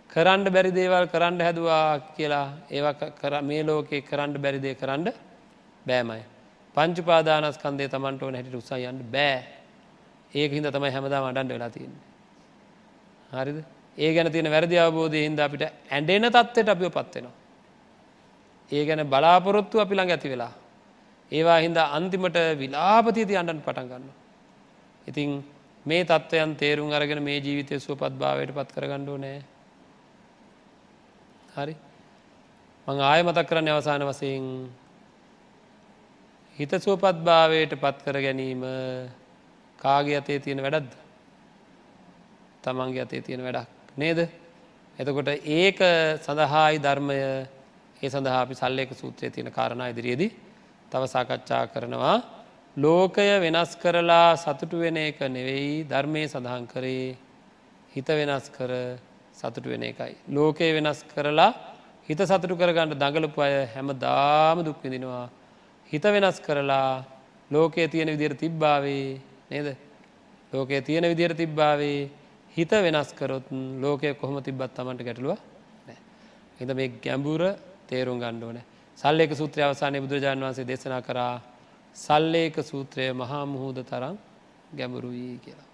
කරන්න 0.09 0.45
බැරි 0.47 0.71
දේවල් 0.71 1.05
කරන්න 1.07 1.41
හැදවා 1.41 2.13
කියලා 2.15 2.47
ඒවා 2.69 2.93
කර 3.13 3.41
මේ 3.41 3.63
ලෝකේ 3.63 4.01
කරන්න 4.01 4.37
බැරිදේ 4.37 4.75
කරන්න 4.75 5.11
බෑමයි. 5.85 6.23
පංචුපාදානස්කන්දේ 6.75 7.89
තමන්ට 7.89 8.23
ඕන 8.23 8.35
හැට 8.35 8.53
උත්සායන්ට 8.53 9.05
බෑ 9.11 9.37
ඒක 10.33 10.51
හිද 10.51 10.67
තමයි 10.67 10.91
හැමදා 10.91 11.21
අඩන්ඩ 11.29 11.51
වෙලා 11.51 11.69
තියන්නේ. 11.69 12.03
හරිද 13.31 13.57
ඒ 13.97 14.13
ගැන 14.13 14.31
තියෙන 14.31 14.49
වැරදි 14.49 14.77
අවබෝධය 14.79 15.23
හින්ද 15.25 15.39
අපිට 15.39 15.63
ඇඩෙන 15.89 16.25
තත්වට 16.27 16.69
අපිෝ 16.69 16.89
පත්වෙනවා. 16.89 17.42
ඒ 18.73 18.83
ගැන 18.85 19.03
බලාපොරොත්තු 19.05 19.75
අපි 19.77 19.95
ළඟ 19.95 20.11
ඇති 20.11 20.29
වෙලා. 20.29 20.53
ඒවා 21.31 21.59
හින්දා 21.59 21.87
අන්තිමට 21.91 22.37
විලාපතියති 22.55 23.33
අන්ඩන් 23.35 23.61
පටන් 23.61 23.89
ගන්න. 23.89 24.05
ඉතිං 25.07 25.31
මේ 25.85 26.03
තත්ත්වයන් 26.03 26.55
තේරුම් 26.55 26.91
අරගෙන 26.91 27.21
මේ 27.21 27.39
ජීවිතය 27.39 27.75
සුවපත් 27.77 28.13
භාවයට 28.15 28.51
පත් 28.51 28.69
කරගණ්ඩෝ 28.71 29.17
නෑ 29.17 29.39
හරි 31.55 31.75
මං 32.87 33.01
ආය 33.01 33.21
මතක් 33.21 33.45
කරන්න 33.45 33.69
අවසාන 33.69 34.03
වසයෙන් 34.03 34.45
හිත 36.57 36.71
සුවපත් 36.77 37.17
භාවයට 37.21 37.75
පත් 37.75 37.97
කර 38.01 38.17
ගැනීම 38.19 38.63
කාගේ 39.79 40.17
අතේ 40.17 40.39
තියෙන 40.39 40.61
වැඩක්ද 40.61 40.95
තමන්ගේ 42.63 43.03
අතේ 43.03 43.21
තියෙන 43.21 43.43
වැඩක් 43.43 43.97
නේද 43.97 44.19
එතකොට 44.99 45.29
ඒක 45.29 45.79
සඳහායි 46.21 46.79
ධර්මය 46.79 47.19
ඒ 48.03 48.09
සඳහා 48.09 48.41
අපි 48.43 48.55
සල්ලේක 48.55 48.91
සූත්‍රය 48.93 49.29
තියෙන 49.29 49.49
කාරණ 49.51 49.83
ඉදිරියේදී 49.85 50.31
තව 50.91 51.01
සාකච්ඡා 51.07 51.63
කරනවා 51.67 52.17
ලෝකය 52.77 53.27
වෙනස් 53.39 53.71
කරලා 53.75 54.35
සතුටු 54.35 54.77
වෙන 54.79 54.97
එක 54.99 55.19
නෙවෙයි 55.29 55.85
ධර්මය 55.85 56.23
සඳහන් 56.25 56.65
කරේ 56.67 57.15
හිත 57.93 58.07
වෙනස් 58.09 58.49
කර 58.49 58.71
සතුටු 59.33 59.69
වෙන 59.69 59.83
එකයි. 59.83 60.15
ලෝකය 60.27 60.73
වෙනස් 60.73 61.03
කරලා 61.05 61.53
හිත 62.09 62.19
සතුටු 62.19 62.55
කරගන්නට 62.55 62.97
දඟලපු 62.97 63.39
අය 63.39 63.67
හැම 63.67 63.87
දාම 63.95 64.57
දුක්විදිනවා. 64.59 65.29
හිත 65.89 66.03
වෙනස් 66.05 66.39
කරලා 66.39 67.05
ලෝකයේ 67.51 67.87
තියෙන 67.87 68.09
විදිර 68.09 68.33
තිබ්බාවේ 68.35 69.21
නේද. 69.49 69.77
ලෝකයේ 70.53 70.81
තියෙන 70.81 71.05
විදිර 71.05 71.33
තිබ්බාවේ 71.33 72.09
හිත 72.55 72.71
වෙනස් 72.71 73.13
කරොත් 73.13 73.45
ලෝකය 73.79 74.13
කොහොම 74.15 74.41
තිබ්බත් 74.41 74.73
තමන්ට 74.73 75.01
ගැටලුව 75.01 75.37
හිත 76.59 76.69
මේ 76.69 76.89
ගැඹුර 76.99 77.41
තේරුම් 77.93 78.19
ගණ්ඩෝනෑ 78.19 78.65
සල්ලේක 78.97 79.31
සූත්‍රය 79.33 79.61
අවසානය 79.61 79.99
බුදුරජාණන් 79.99 80.45
වන්සේ 80.45 80.65
දේශනා 80.65 81.01
කරා 81.01 81.33
සල්ලේක 81.95 82.55
සූත්‍රය 82.63 83.07
මහා 83.13 83.45
මුහූද 83.45 83.79
තරම් 83.83 84.17
ගැඹුරුවී 84.71 85.37
කියලා. 85.39 85.69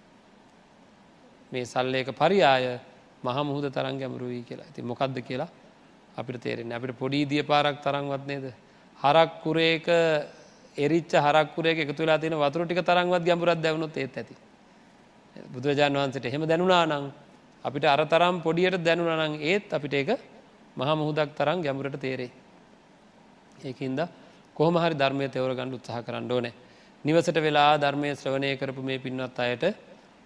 මේ 1.51 1.65
සල්ලේක 1.65 2.07
පරියාය 2.13 2.80
මහමුහුද 3.22 3.65
තරන් 3.70 3.95
ගැමරුවී 3.97 4.43
කියලා 4.43 4.65
ඇති 4.65 4.82
මොකක්ද 4.84 5.17
කියලා 5.22 5.49
අපිට 6.15 6.41
තේරෙන 6.41 6.72
අපිට 6.72 6.95
පොඩි 6.95 7.26
දිය 7.26 7.43
පාරක් 7.43 7.82
තරංවත් 7.82 8.28
නේද. 8.28 8.45
හරක්කුරේක 8.99 9.88
එරිච්ච 10.78 11.13
හරක්කුරේ 11.17 11.76
එක 11.76 11.91
තුලා 11.93 12.17
තින 12.17 12.34
වතුර 12.34 12.65
ටික 12.65 12.82
තරංවත් 12.82 13.24
ගැඹුරත් 13.24 13.61
දැවුණුත් 13.61 13.97
ඒත් 13.97 14.15
ඇති. 14.15 14.36
බුදුරජාණන් 15.47 15.97
වහන්සට 15.97 16.26
එහෙම 16.26 16.43
දැනුනා 16.43 16.86
නං 16.86 17.11
අපිට 17.65 17.86
අර 17.86 18.05
තරම් 18.05 18.41
පොඩියට 18.41 18.80
දැනුනනං 18.80 19.41
ඒත් 19.41 19.67
අපිට 19.70 19.93
ඒක 19.93 20.09
මහා 20.80 20.95
මුහුදක් 20.95 21.30
තරම් 21.34 21.59
ගැඹුරට 21.61 21.99
තේරේ. 21.99 22.32
ඒකින්ද 23.61 23.99
කොහොම 24.55 24.75
හරි 24.75 24.95
ධර්මය 24.95 25.27
තෙවර 25.30 25.51
ගණ්ඩ 25.51 25.75
උත්සාහ 25.75 26.01
කරන්න 26.01 26.32
ඕනෑ. 26.32 26.53
නිවසට 27.05 27.38
වෙලා 27.38 27.77
ධර්මය 27.77 28.09
ශ්‍රවණය 28.13 28.57
කරපු 28.57 28.82
මේ 28.82 28.99
පින්වත් 28.99 29.39
අයට 29.39 29.63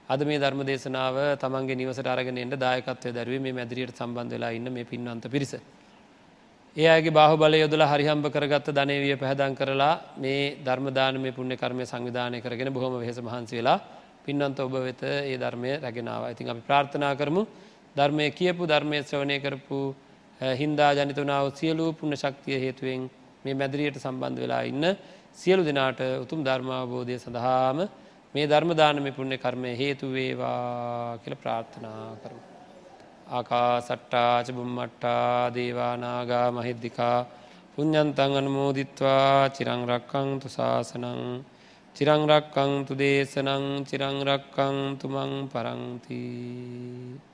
අද 0.09 0.21
මේ 0.21 0.37
ධර්ම 0.37 0.61
දේශනාව 0.63 1.15
තමන්ගේ 1.37 1.75
නිවසට 1.75 2.07
අරගෙනට 2.07 2.57
දායකත්වය 2.57 3.09
දැරුවේ 3.11 3.39
මේ 3.39 3.53
මැදිරියට 3.53 3.95
සම්බන්ධ 3.95 4.31
වෙලා 4.31 4.51
ඉන්න 4.51 4.67
මේ 4.69 4.85
පින්වන්ත 4.85 5.25
පිරිස. 5.27 5.53
ඒ 6.75 6.87
අගේ 6.89 7.11
බාහ 7.11 7.31
බල 7.35 7.53
යොදල 7.55 7.83
හරිහම්බ 7.83 8.25
කරගත්ත 8.27 8.69
ධනයවිය 8.71 9.15
පැහදන් 9.15 9.53
කරලා 9.53 10.01
මේ 10.17 10.57
ධර්මදාන 10.59 11.17
මේ 11.17 11.31
පුුණ්‍ය 11.31 11.55
කර්මය 11.55 11.85
සංවිධානය 11.85 12.41
කරගෙන 12.41 12.69
බොහොම 12.69 12.97
වෙහෙස 12.99 13.19
මහන්සි 13.19 13.55
වෙලා 13.55 13.77
පින්වන්ත 14.25 14.59
ඔබ 14.59 14.73
වෙත 14.79 15.03
ඒ 15.03 15.37
ධර්මය 15.37 15.71
රැගෙනාව 15.77 16.31
ඉතින් 16.31 16.49
අපි 16.49 16.61
ප්‍රාර්ථනා 16.61 17.13
කරමු 17.13 17.43
ධර්මය 17.95 18.25
කියපු 18.31 18.63
ධර්මය 18.65 18.97
ශ්‍රවණය 19.01 19.37
කරපු 19.39 19.79
හින්දා 20.53 20.91
ජනිතනාව 20.93 21.45
සියලූ 21.53 21.89
පුුණ 21.93 22.15
ශක්තිය 22.15 22.57
හේතුවෙන් 22.57 23.03
මේ 23.43 23.55
මැදිරියට 23.55 23.97
සම්බන්ධ 23.97 24.39
වෙලා 24.39 24.63
ඉන්න 24.63 24.85
සියලු 25.33 25.61
දෙනාට 25.63 25.99
උතුම් 26.19 26.39
ධර්මාවබෝධය 26.41 27.15
සඳහාම 27.17 27.77
මේ 28.35 28.45
ධර්මදානම 28.45 29.07
පුුණ්‍ය 29.11 29.37
කර්මය 29.37 29.71
හේතුවේවා 29.73 31.17
කියල 31.17 31.35
ප්‍රාර්ථනා 31.35 32.05
කරු. 32.17 32.37
ආකා 33.29 33.73
සට්ටාච 33.79 34.47
බුම්මට්ටා 34.49 35.51
දේවානාගා 35.51 36.47
මහිද්දිකා 36.51 37.17
පුഞ්ඥන්තන් 37.73 38.37
අනුමෝදිත්වා 38.39 39.49
චිරංරක්කං 39.49 40.29
තු 40.41 40.47
ශාසනං 40.49 41.21
චිරංරක්කං 41.95 42.71
තු 42.87 42.93
දේශනං 42.95 43.65
චිරංරක්කං 43.83 44.77
තුමං 44.99 45.31
පරංතිී 45.51 47.32